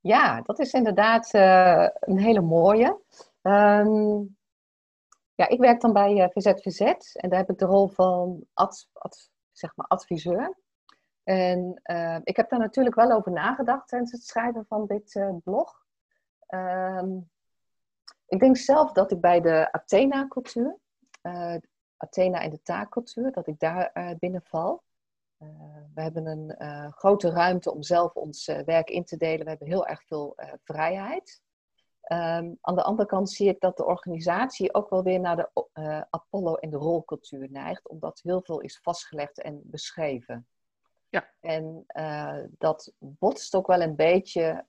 Ja, 0.00 0.40
dat 0.40 0.58
is 0.58 0.72
inderdaad 0.72 1.34
uh, 1.34 1.88
een 2.00 2.18
hele 2.18 2.40
mooie. 2.40 3.00
Um, 3.42 4.37
Ja, 5.38 5.48
ik 5.48 5.58
werk 5.58 5.80
dan 5.80 5.92
bij 5.92 6.30
VZVZ 6.32 6.80
en 7.12 7.28
daar 7.28 7.38
heb 7.38 7.50
ik 7.50 7.58
de 7.58 7.64
rol 7.64 7.88
van 7.88 8.46
zeg 9.52 9.76
maar 9.76 9.86
adviseur. 9.86 10.56
En 11.24 11.80
ik 12.24 12.36
heb 12.36 12.50
daar 12.50 12.58
natuurlijk 12.58 12.94
wel 12.94 13.10
over 13.10 13.32
nagedacht 13.32 13.88
tijdens 13.88 14.12
het 14.12 14.24
schrijven 14.24 14.66
van 14.66 14.86
dit 14.86 15.20
blog. 15.44 15.84
Ehm, 16.46 17.18
ik 18.26 18.40
denk 18.40 18.56
zelf 18.56 18.92
dat 18.92 19.10
ik 19.10 19.20
bij 19.20 19.40
de 19.40 19.72
Athena-cultuur, 19.72 20.78
Athena 21.96 22.40
en 22.40 22.50
de 22.50 22.62
taakcultuur, 22.62 23.32
dat 23.32 23.46
ik 23.46 23.58
daar 23.58 23.90
uh, 23.94 24.10
binnenval. 24.18 24.82
Uh, 25.38 25.48
we 25.94 26.02
hebben 26.02 26.26
een 26.26 26.54
uh, 26.58 26.92
grote 26.92 27.30
ruimte 27.30 27.72
om 27.72 27.82
zelf 27.82 28.14
ons 28.14 28.46
werk 28.64 28.90
in 28.90 29.04
te 29.04 29.16
delen. 29.16 29.44
We 29.44 29.48
hebben 29.48 29.68
heel 29.68 29.86
erg 29.86 30.04
veel 30.04 30.36
vrijheid. 30.64 31.42
Um, 32.12 32.58
aan 32.60 32.74
de 32.74 32.82
andere 32.82 33.08
kant 33.08 33.30
zie 33.30 33.48
ik 33.48 33.60
dat 33.60 33.76
de 33.76 33.84
organisatie 33.84 34.74
ook 34.74 34.90
wel 34.90 35.02
weer 35.02 35.20
naar 35.20 35.36
de 35.36 35.50
Apollo 36.10 36.54
en 36.54 36.70
de 36.70 36.76
rolcultuur 36.76 37.50
neigt, 37.50 37.88
omdat 37.88 38.20
heel 38.22 38.42
veel 38.42 38.60
is 38.60 38.78
vastgelegd 38.82 39.40
en 39.40 39.60
beschreven. 39.64 40.48
Ja. 41.08 41.30
En 41.40 41.84
dat 42.58 42.92
botst 42.98 43.54
ook 43.54 43.66
wel 43.66 43.80
een 43.80 43.96
beetje 43.96 44.64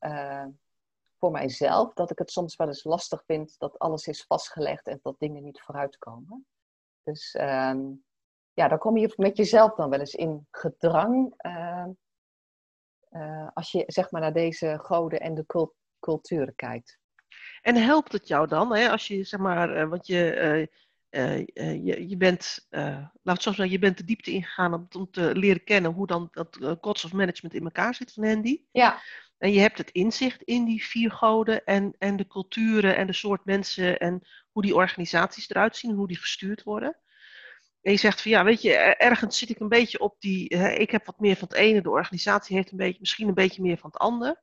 voor 1.20 1.32
mijzelf, 1.32 1.94
dat 1.94 2.12
ik 2.12 2.18
het 2.18 2.32
soms 2.32 2.56
wel 2.56 2.68
eens 2.68 2.84
lastig 2.84 3.24
vind 3.26 3.56
dat 3.58 3.80
alles 3.80 4.08
is 4.08 4.24
vastgelegd 4.24 4.88
en 4.88 5.00
dat 5.02 5.20
dingen 5.20 5.44
niet 5.44 5.62
vooruitkomen. 5.62 6.48
Dus 7.04 7.34
ehm, 7.34 7.92
ja, 8.54 8.68
dan 8.68 8.78
kom 8.78 8.98
je 8.98 9.14
met 9.16 9.38
jezelf 9.38 9.76
dan 9.76 9.90
wel 9.90 10.00
eens 10.00 10.16
in 10.16 10.48
gedrang. 10.52 11.34
Ehm, 11.38 11.90
eh, 13.10 13.48
als 13.54 13.72
je 13.72 13.84
zeg 13.88 14.12
maar 14.12 14.22
naar 14.22 14.34
deze 14.34 14.80
goden 14.82 15.20
en 15.20 15.34
de 15.34 15.74
culturen 16.00 16.56
kijkt. 16.56 17.00
En 17.62 17.76
helpt 17.76 18.12
het 18.12 18.28
jou 18.28 18.48
dan, 18.48 18.76
hè, 18.76 18.90
als 18.90 19.08
je 19.08 19.24
zeg 19.24 19.40
maar, 19.40 19.78
uh, 19.78 19.90
want 19.90 20.08
je, 20.08 20.68
uh, 21.12 21.38
je, 21.86 22.10
je 22.10 22.18
bent, 22.18 22.68
laat 22.70 23.12
het 23.24 23.42
zo 23.42 23.52
zeggen, 23.52 23.70
je 23.70 23.80
bent 23.80 23.98
de 23.98 24.04
diepte 24.04 24.32
ingegaan 24.32 24.74
om, 24.74 24.88
om 24.92 25.12
te 25.12 25.36
leren 25.36 25.64
kennen 25.64 25.92
hoe 25.92 26.08
dan 26.08 26.28
dat 26.32 26.58
gods 26.82 27.06
of 27.06 27.14
management 27.14 27.56
in 27.56 27.64
elkaar 27.64 27.96
zit 27.96 28.14
van 28.14 28.26
Handy. 28.26 28.62
Ja. 28.72 29.02
En 29.38 29.52
je 29.52 29.60
hebt 29.60 29.78
het 29.78 29.92
inzicht 29.92 30.42
in 30.44 30.66
die 30.66 30.86
vier 30.86 31.12
goden 31.12 31.66
en, 31.66 31.96
en 31.98 32.16
de 32.16 32.28
culturen 32.28 32.96
en 32.96 33.08
de 33.08 33.14
soort 33.14 33.46
mensen 33.46 34.00
en 34.00 34.28
hoe 34.52 34.62
die 34.62 34.76
organisaties 34.76 35.50
eruit 35.50 35.76
zien, 35.76 35.96
hoe 35.96 36.08
die 36.08 36.18
gestuurd 36.18 36.64
worden. 36.64 36.98
En 37.82 37.92
je 37.92 37.98
zegt 37.98 38.22
van 38.22 38.32
ja, 38.32 38.44
weet 38.44 38.62
je, 38.62 38.74
ergens 38.76 39.38
zit 39.38 39.50
ik 39.50 39.60
een 39.60 39.70
beetje 39.70 40.00
op 40.00 40.16
die, 40.20 40.50
ik 40.78 40.92
heb 40.92 41.06
wat 41.06 41.20
meer 41.20 41.36
van 41.36 41.48
het 41.48 41.58
ene, 41.58 41.82
de 41.82 41.90
organisatie 41.90 42.56
heeft 42.56 42.72
een 42.72 42.78
beetje, 42.78 43.00
misschien 43.00 43.28
een 43.28 43.34
beetje 43.34 43.62
meer 43.62 43.78
van 43.78 43.90
het 43.90 44.02
ander. 44.02 44.42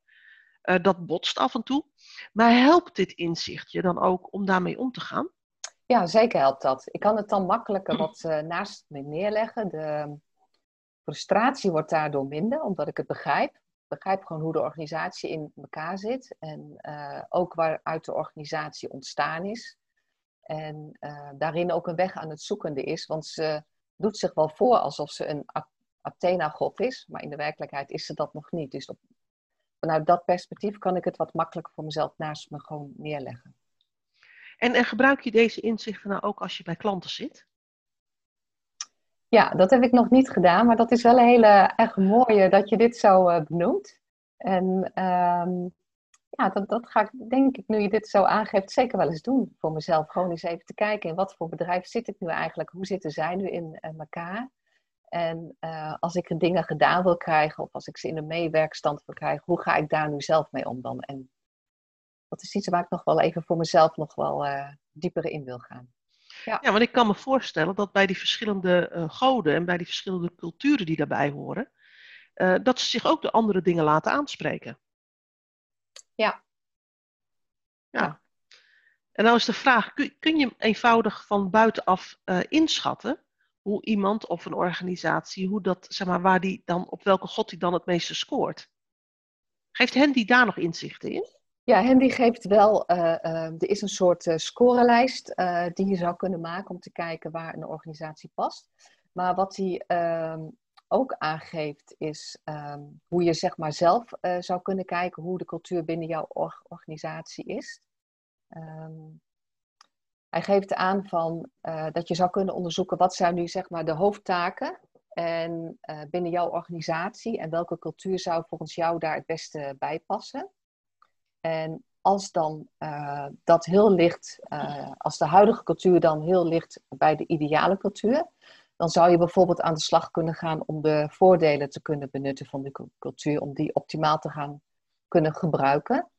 Uh, 0.67 0.83
dat 0.83 1.07
botst 1.07 1.39
af 1.39 1.55
en 1.55 1.63
toe. 1.63 1.85
Maar 2.33 2.51
helpt 2.51 2.97
dit 2.97 3.13
inzicht 3.13 3.71
je 3.71 3.83
dan 3.83 3.99
ook 3.99 4.33
om 4.33 4.47
daarmee 4.47 4.79
om 4.79 4.93
te 4.93 5.01
gaan? 5.01 5.31
Ja, 5.87 6.07
zeker 6.07 6.41
helpt 6.41 6.63
dat. 6.63 6.83
Ik 6.87 7.01
kan 7.01 7.17
het 7.17 7.29
dan 7.29 7.47
makkelijker 7.47 7.97
wat 7.97 8.23
uh, 8.27 8.39
naast 8.39 8.85
me 8.89 9.01
neerleggen. 9.01 9.69
De 9.69 10.17
frustratie 11.03 11.71
wordt 11.71 11.91
daardoor 11.91 12.27
minder, 12.27 12.63
omdat 12.63 12.89
ik 12.89 12.97
het 12.97 13.07
begrijp. 13.07 13.55
Ik 13.55 13.99
begrijp 13.99 14.25
gewoon 14.25 14.43
hoe 14.43 14.53
de 14.53 14.61
organisatie 14.61 15.31
in 15.31 15.53
elkaar 15.57 15.99
zit 15.99 16.37
en 16.39 16.79
uh, 16.89 17.23
ook 17.29 17.55
waaruit 17.55 18.05
de 18.05 18.15
organisatie 18.15 18.91
ontstaan 18.91 19.45
is. 19.45 19.79
En 20.43 20.97
uh, 21.01 21.31
daarin 21.35 21.73
ook 21.73 21.87
een 21.87 21.95
weg 21.95 22.15
aan 22.15 22.31
het 22.31 22.41
zoekende 22.41 22.83
is, 22.83 23.07
want 23.07 23.27
ze 23.27 23.65
doet 23.97 24.19
zich 24.19 24.35
wel 24.35 24.49
voor 24.49 24.77
alsof 24.77 25.11
ze 25.11 25.29
een 25.29 25.45
Athena-god 26.01 26.81
is, 26.81 27.07
maar 27.09 27.23
in 27.23 27.31
de 27.31 27.37
werkelijkheid 27.37 27.91
is 27.91 28.07
ze 28.07 28.15
dat 28.15 28.33
nog 28.33 28.51
niet. 28.51 28.71
Dus 28.71 28.87
op, 28.87 28.99
vanuit 29.81 30.07
dat 30.07 30.25
perspectief 30.25 30.79
kan 30.79 30.97
ik 30.97 31.05
het 31.05 31.17
wat 31.17 31.35
makkelijker 31.35 31.73
voor 31.73 31.85
mezelf 31.85 32.15
naast 32.17 32.51
me 32.51 32.61
gewoon 32.61 32.93
neerleggen. 32.97 33.55
En, 34.57 34.75
en 34.75 34.85
gebruik 34.85 35.21
je 35.21 35.31
deze 35.31 35.61
inzichten 35.61 36.11
nou 36.11 36.23
ook 36.23 36.41
als 36.41 36.57
je 36.57 36.65
bij 36.65 36.77
klanten 36.77 37.11
zit? 37.11 37.47
Ja, 39.29 39.51
dat 39.51 39.71
heb 39.71 39.83
ik 39.83 39.93
nog 39.93 40.11
niet 40.11 40.31
gedaan, 40.31 40.67
maar 40.67 40.77
dat 40.77 40.91
is 40.91 41.03
wel 41.03 41.19
een 41.19 41.27
hele 41.27 41.73
erg 41.77 41.97
mooie 41.97 42.49
dat 42.49 42.69
je 42.69 42.77
dit 42.77 42.97
zo 42.97 43.29
uh, 43.31 43.41
benoemt. 43.45 44.01
En 44.37 44.65
um, 45.03 45.75
ja, 46.31 46.49
dat, 46.49 46.69
dat 46.69 46.91
ga 46.91 47.01
ik, 47.01 47.31
denk 47.31 47.57
ik, 47.57 47.65
nu 47.67 47.79
je 47.79 47.89
dit 47.89 48.09
zo 48.09 48.23
aangeeft, 48.23 48.71
zeker 48.71 48.99
wel 48.99 49.09
eens 49.09 49.23
doen 49.23 49.55
voor 49.59 49.73
mezelf. 49.73 50.09
Gewoon 50.11 50.31
eens 50.31 50.43
even 50.43 50.65
te 50.65 50.75
kijken 50.75 51.09
in 51.09 51.15
wat 51.15 51.35
voor 51.35 51.49
bedrijf 51.49 51.87
zit 51.87 52.09
ik 52.09 52.17
nu 52.19 52.29
eigenlijk? 52.29 52.71
Hoe 52.71 52.87
zitten 52.87 53.11
zij 53.11 53.35
nu 53.35 53.49
in 53.49 53.79
uh, 53.81 53.99
elkaar? 53.99 54.51
En 55.09 55.57
uh, 55.61 55.95
als 55.99 56.15
ik 56.15 56.35
dingen 56.39 56.65
gedaan 56.65 57.03
wil 57.03 57.17
krijgen, 57.17 57.65
of 57.65 57.73
als 57.73 57.87
ik 57.87 57.97
ze 57.99 58.09
in 58.09 58.17
een 58.17 58.27
meewerkstand 58.27 59.03
wil 59.07 59.15
krijgen, 59.15 59.43
hoe 59.45 59.63
ga 59.63 59.75
ik 59.75 59.89
daar 59.89 60.11
nu 60.11 60.21
zelf 60.21 60.53
mee 60.53 60.69
om 60.69 60.81
dan? 60.81 61.01
En 61.01 61.31
dat 62.29 62.43
is 62.43 62.55
iets 62.55 62.69
waar 62.69 62.83
ik 62.83 62.91
nog 62.91 63.05
wel 63.05 63.21
even 63.21 63.43
voor 63.43 63.57
mezelf 63.57 63.97
nog 63.97 64.15
wel 64.15 64.47
uh, 64.47 64.69
dieper 64.93 65.25
in 65.25 65.45
wil 65.45 65.59
gaan. 65.59 65.95
Ja. 66.45 66.59
ja, 66.63 66.71
want 66.71 66.83
ik 66.83 66.93
kan 66.93 67.07
me 67.07 67.15
voorstellen 67.15 67.75
dat 67.75 67.93
bij 67.93 68.07
die 68.07 68.19
verschillende 68.19 68.93
uh, 68.95 69.11
goden 69.11 69.55
en 69.55 69.65
bij 69.65 69.77
die 69.77 69.87
verschillende 69.87 70.35
culturen 70.35 70.87
die 70.87 70.97
daarbij 70.97 71.31
horen, 71.31 71.71
dat 72.63 72.81
ze 72.81 72.87
zich 72.87 73.07
ook 73.07 73.23
de 73.23 73.31
andere 73.31 73.63
dingen 73.63 73.85
laten 73.85 74.13
aanspreken. 74.13 74.79
Ja. 76.15 76.43
Ja. 77.91 78.21
En 79.13 79.25
nou 79.25 79.37
is 79.37 79.45
de 79.45 79.53
vraag, 79.53 79.93
kun, 79.93 80.17
kun 80.19 80.37
je 80.37 80.55
eenvoudig 80.59 81.27
van 81.27 81.51
buitenaf 81.51 82.19
inschatten 82.49 83.26
hoe 83.67 83.85
iemand 83.85 84.27
of 84.27 84.45
een 84.45 84.55
organisatie, 84.55 85.49
hoe 85.49 85.63
dat, 85.63 85.87
zeg 85.89 86.07
maar, 86.07 86.21
waar 86.21 86.41
die 86.41 86.63
dan, 86.65 86.91
op 86.91 87.03
welke 87.03 87.27
god 87.27 87.49
die 87.49 87.59
dan 87.59 87.73
het 87.73 87.87
meeste 87.87 88.15
scoort? 88.15 88.71
Geeft 89.71 89.95
Handy 89.95 90.25
daar 90.25 90.47
nog 90.47 90.57
inzichten 90.57 91.11
in? 91.11 91.27
Ja, 91.63 91.85
Handy 91.85 92.09
geeft 92.09 92.45
wel, 92.45 92.91
uh, 92.91 92.97
uh, 92.99 93.45
er 93.45 93.69
is 93.69 93.83
een 93.83 93.89
soort 93.89 94.33
scorelijst 94.37 95.35
die 95.75 95.87
je 95.87 95.97
zou 95.97 96.17
kunnen 96.17 96.41
maken 96.41 96.71
om 96.71 96.81
te 96.81 96.93
kijken 96.93 97.31
waar 97.31 97.55
een 97.55 97.67
organisatie 97.67 98.31
past. 98.35 98.69
Maar 99.13 99.35
wat 99.35 99.57
hij 99.57 99.85
ehm, 99.87 100.41
ook 100.89 101.13
aangeeft, 101.13 101.95
is 101.99 102.39
ehm, 102.45 102.83
hoe 103.07 103.23
je 103.23 103.33
zeg 103.33 103.57
maar 103.57 103.73
zelf 103.73 104.13
uh, 104.21 104.37
zou 104.41 104.63
kunnen 104.63 104.85
kijken 104.85 105.23
hoe 105.23 105.39
de 105.39 105.45
cultuur 105.45 105.85
binnen 105.85 106.09
jouw 106.09 106.27
organisatie 106.63 107.45
is. 107.45 107.81
Um, 108.49 109.21
hij 110.37 110.45
geeft 110.45 110.75
aan 110.75 111.07
van, 111.07 111.49
uh, 111.63 111.87
dat 111.93 112.09
je 112.09 112.15
zou 112.15 112.31
kunnen 112.31 112.55
onderzoeken 112.55 112.97
wat 112.97 113.15
zijn 113.15 113.35
nu 113.35 113.49
zeg 113.49 113.71
maar 113.71 113.85
de 113.85 113.93
hoofdtaken 113.93 114.79
en, 115.09 115.79
uh, 115.91 116.01
binnen 116.11 116.31
jouw 116.31 116.49
organisatie 116.49 117.39
en 117.39 117.51
welke 117.51 117.79
cultuur 117.79 118.19
zou 118.19 118.45
volgens 118.47 118.75
jou 118.75 118.99
daar 118.99 119.15
het 119.15 119.27
beste 119.27 119.77
bij 119.79 120.01
passen. 120.07 120.51
En 121.41 121.85
als 122.01 122.31
dan 122.31 122.69
dat 123.45 123.65
heel 123.65 123.93
licht, 123.93 124.39
als 124.97 125.19
de 125.19 125.27
huidige 125.27 125.63
cultuur 125.63 126.01
dan 126.01 126.21
heel 126.21 126.47
licht 126.47 126.81
bij 126.89 127.17
de 127.17 127.27
ideale 127.27 127.77
cultuur, 127.77 128.27
dan 128.77 128.89
zou 128.89 129.11
je 129.11 129.19
bijvoorbeeld 129.19 129.61
aan 129.61 129.75
de 129.75 129.81
slag 129.81 130.11
kunnen 130.11 130.35
gaan 130.35 130.63
om 130.67 130.83
de 130.83 131.07
voordelen 131.11 131.71
te 131.71 131.83
kunnen 131.83 132.09
benutten 132.11 132.47
van 132.47 132.63
de 132.63 132.89
cultuur, 132.99 133.41
om 133.41 133.55
die 133.55 133.75
optimaal 133.75 134.19
te 134.19 134.31
gaan 134.31 134.61
kunnen 135.09 135.35
gebruiken. 135.35 136.11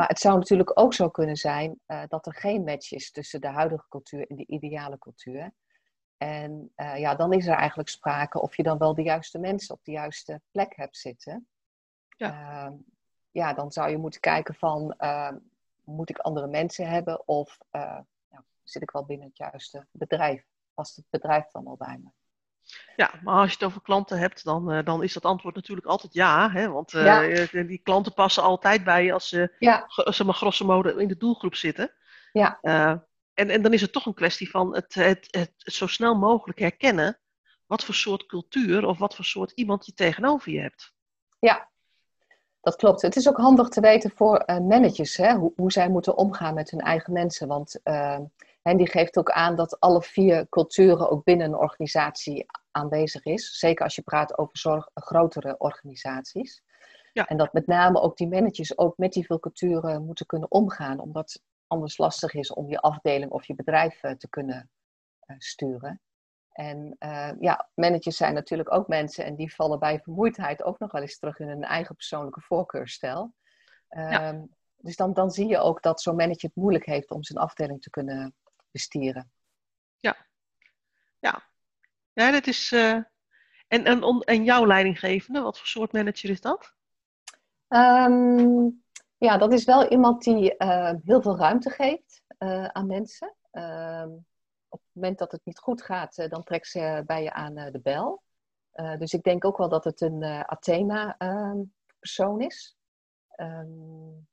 Maar 0.00 0.08
het 0.08 0.20
zou 0.20 0.38
natuurlijk 0.38 0.80
ook 0.80 0.94
zo 0.94 1.08
kunnen 1.08 1.36
zijn 1.36 1.80
uh, 1.86 2.02
dat 2.08 2.26
er 2.26 2.34
geen 2.34 2.64
match 2.64 2.92
is 2.92 3.10
tussen 3.10 3.40
de 3.40 3.48
huidige 3.48 3.88
cultuur 3.88 4.26
en 4.26 4.36
de 4.36 4.46
ideale 4.46 4.98
cultuur. 4.98 5.52
En 6.16 6.72
uh, 6.76 6.98
ja, 6.98 7.14
dan 7.14 7.32
is 7.32 7.46
er 7.46 7.54
eigenlijk 7.54 7.88
sprake 7.88 8.40
of 8.40 8.56
je 8.56 8.62
dan 8.62 8.78
wel 8.78 8.94
de 8.94 9.02
juiste 9.02 9.38
mensen 9.38 9.74
op 9.74 9.84
de 9.84 9.90
juiste 9.92 10.40
plek 10.50 10.76
hebt 10.76 10.96
zitten. 10.96 11.48
Ja, 12.16 12.66
uh, 12.66 12.76
ja 13.30 13.52
dan 13.52 13.72
zou 13.72 13.90
je 13.90 13.98
moeten 13.98 14.20
kijken 14.20 14.54
van, 14.54 14.94
ehm, 14.96 15.36
moet 15.84 16.10
ik 16.10 16.18
andere 16.18 16.46
mensen 16.46 16.88
hebben 16.88 17.28
of 17.28 17.58
nou, 17.72 18.44
zit 18.62 18.82
ik 18.82 18.90
wel 18.90 19.04
binnen 19.04 19.26
het 19.26 19.36
juiste 19.36 19.86
bedrijf? 19.90 20.44
past 20.74 20.96
het 20.96 21.06
bedrijf 21.10 21.50
dan 21.50 21.66
al 21.66 21.76
bij 21.76 21.98
me. 22.02 22.10
Ja, 22.96 23.10
maar 23.22 23.34
als 23.34 23.48
je 23.48 23.54
het 23.54 23.64
over 23.64 23.82
klanten 23.82 24.18
hebt, 24.18 24.44
dan, 24.44 24.72
uh, 24.72 24.84
dan 24.84 25.02
is 25.02 25.12
dat 25.12 25.24
antwoord 25.24 25.54
natuurlijk 25.54 25.86
altijd 25.86 26.14
ja. 26.14 26.50
Hè? 26.50 26.68
Want 26.68 26.92
uh, 26.92 27.46
die 27.50 27.80
klanten 27.82 28.14
passen 28.14 28.42
altijd 28.42 28.84
bij 28.84 29.04
je 29.04 29.12
als 29.12 29.28
ze, 29.28 29.54
ja. 29.58 29.84
als 29.86 30.16
ze 30.16 30.24
maar 30.24 30.34
grosso 30.34 30.64
modo 30.64 30.96
in 30.96 31.08
de 31.08 31.16
doelgroep 31.16 31.54
zitten. 31.54 31.92
Ja. 32.32 32.58
Uh, 32.62 32.94
en, 33.34 33.50
en 33.50 33.62
dan 33.62 33.72
is 33.72 33.80
het 33.80 33.92
toch 33.92 34.06
een 34.06 34.14
kwestie 34.14 34.50
van 34.50 34.74
het, 34.74 34.94
het, 34.94 35.28
het, 35.30 35.52
het, 35.58 35.74
zo 35.74 35.86
snel 35.86 36.14
mogelijk 36.14 36.58
herkennen 36.58 37.18
wat 37.66 37.84
voor 37.84 37.94
soort 37.94 38.26
cultuur 38.26 38.86
of 38.86 38.98
wat 38.98 39.14
voor 39.14 39.24
soort 39.24 39.50
iemand 39.50 39.86
je 39.86 39.94
tegenover 39.94 40.52
je 40.52 40.60
hebt. 40.60 40.94
Ja, 41.38 41.68
dat 42.60 42.76
klopt. 42.76 43.02
Het 43.02 43.16
is 43.16 43.28
ook 43.28 43.36
handig 43.36 43.68
te 43.68 43.80
weten 43.80 44.10
voor 44.14 44.44
managers 44.46 45.16
hè? 45.16 45.34
Hoe, 45.34 45.52
hoe 45.56 45.72
zij 45.72 45.88
moeten 45.88 46.16
omgaan 46.16 46.54
met 46.54 46.70
hun 46.70 46.80
eigen 46.80 47.12
mensen. 47.12 47.48
Want 47.48 47.80
en 48.62 48.76
die 48.76 48.88
geeft 48.88 49.18
ook 49.18 49.30
aan 49.30 49.56
dat 49.56 49.80
alle 49.80 50.02
vier 50.02 50.48
culturen 50.48 51.10
ook 51.10 51.24
binnen 51.24 51.46
een 51.46 51.58
organisatie 51.58 52.46
aanwezig 52.70 53.24
is. 53.24 53.58
Zeker 53.58 53.84
als 53.84 53.94
je 53.94 54.02
praat 54.02 54.38
over 54.38 54.58
zorg, 54.58 54.88
grotere 54.94 55.58
organisaties. 55.58 56.62
Ja. 57.12 57.26
En 57.26 57.36
dat 57.36 57.52
met 57.52 57.66
name 57.66 58.00
ook 58.00 58.16
die 58.16 58.28
managers 58.28 58.78
ook 58.78 58.98
met 58.98 59.12
die 59.12 59.26
veel 59.26 59.38
culturen 59.38 60.04
moeten 60.04 60.26
kunnen 60.26 60.50
omgaan. 60.50 60.98
Omdat 60.98 61.32
het 61.32 61.42
anders 61.66 61.98
lastig 61.98 62.34
is 62.34 62.52
om 62.52 62.68
je 62.68 62.80
afdeling 62.80 63.30
of 63.30 63.46
je 63.46 63.54
bedrijf 63.54 64.02
eh, 64.02 64.12
te 64.12 64.28
kunnen 64.28 64.70
uh, 65.26 65.36
sturen. 65.38 66.00
En 66.50 66.96
uh, 66.98 67.30
ja, 67.40 67.70
managers 67.74 68.16
zijn 68.16 68.34
natuurlijk 68.34 68.72
ook 68.72 68.88
mensen 68.88 69.24
en 69.24 69.34
die 69.34 69.54
vallen 69.54 69.78
bij 69.78 70.00
vermoeidheid 70.00 70.62
ook 70.62 70.78
nog 70.78 70.92
wel 70.92 71.02
eens 71.02 71.18
terug 71.18 71.38
in 71.38 71.48
hun 71.48 71.64
eigen 71.64 71.94
persoonlijke 71.94 72.40
voorkeurstijl. 72.40 73.34
Ja. 73.88 74.28
Um, 74.28 74.54
dus 74.76 74.96
dan, 74.96 75.12
dan 75.12 75.30
zie 75.30 75.48
je 75.48 75.58
ook 75.58 75.82
dat 75.82 76.02
zo'n 76.02 76.16
manager 76.16 76.48
het 76.48 76.54
moeilijk 76.54 76.86
heeft 76.86 77.10
om 77.10 77.24
zijn 77.24 77.38
afdeling 77.38 77.82
te 77.82 77.90
kunnen 77.90 78.34
bestieren. 78.70 79.32
Ja, 81.18 81.42
ja 82.12 82.30
dat 82.30 82.46
is. 82.46 82.72
Uh... 82.72 82.98
En, 83.68 83.84
en, 83.84 84.20
en 84.20 84.44
jouw 84.44 84.66
leidinggevende, 84.66 85.40
wat 85.40 85.58
voor 85.58 85.66
soort 85.66 85.92
manager 85.92 86.30
is 86.30 86.40
dat? 86.40 86.74
Um, 87.68 88.82
ja, 89.16 89.36
dat 89.36 89.52
is 89.52 89.64
wel 89.64 89.88
iemand 89.88 90.22
die 90.22 90.54
uh, 90.58 90.92
heel 91.04 91.22
veel 91.22 91.36
ruimte 91.36 91.70
geeft 91.70 92.22
uh, 92.38 92.64
aan 92.64 92.86
mensen. 92.86 93.34
Uh, 93.52 94.06
op 94.68 94.80
het 94.80 94.90
moment 94.92 95.18
dat 95.18 95.32
het 95.32 95.44
niet 95.44 95.58
goed 95.58 95.82
gaat, 95.82 96.18
uh, 96.18 96.28
dan 96.28 96.42
trekt 96.42 96.66
ze 96.66 97.02
bij 97.06 97.22
je 97.22 97.32
aan 97.32 97.54
de 97.54 97.80
bel. 97.82 98.22
dus 98.98 99.12
ik 99.12 99.22
denk 99.22 99.44
ook 99.44 99.56
wel 99.56 99.68
dat 99.68 99.84
het 99.84 100.00
een 100.00 100.24
Athena-persoon 100.24 102.40
is. 102.40 102.76
Um, 103.36 104.28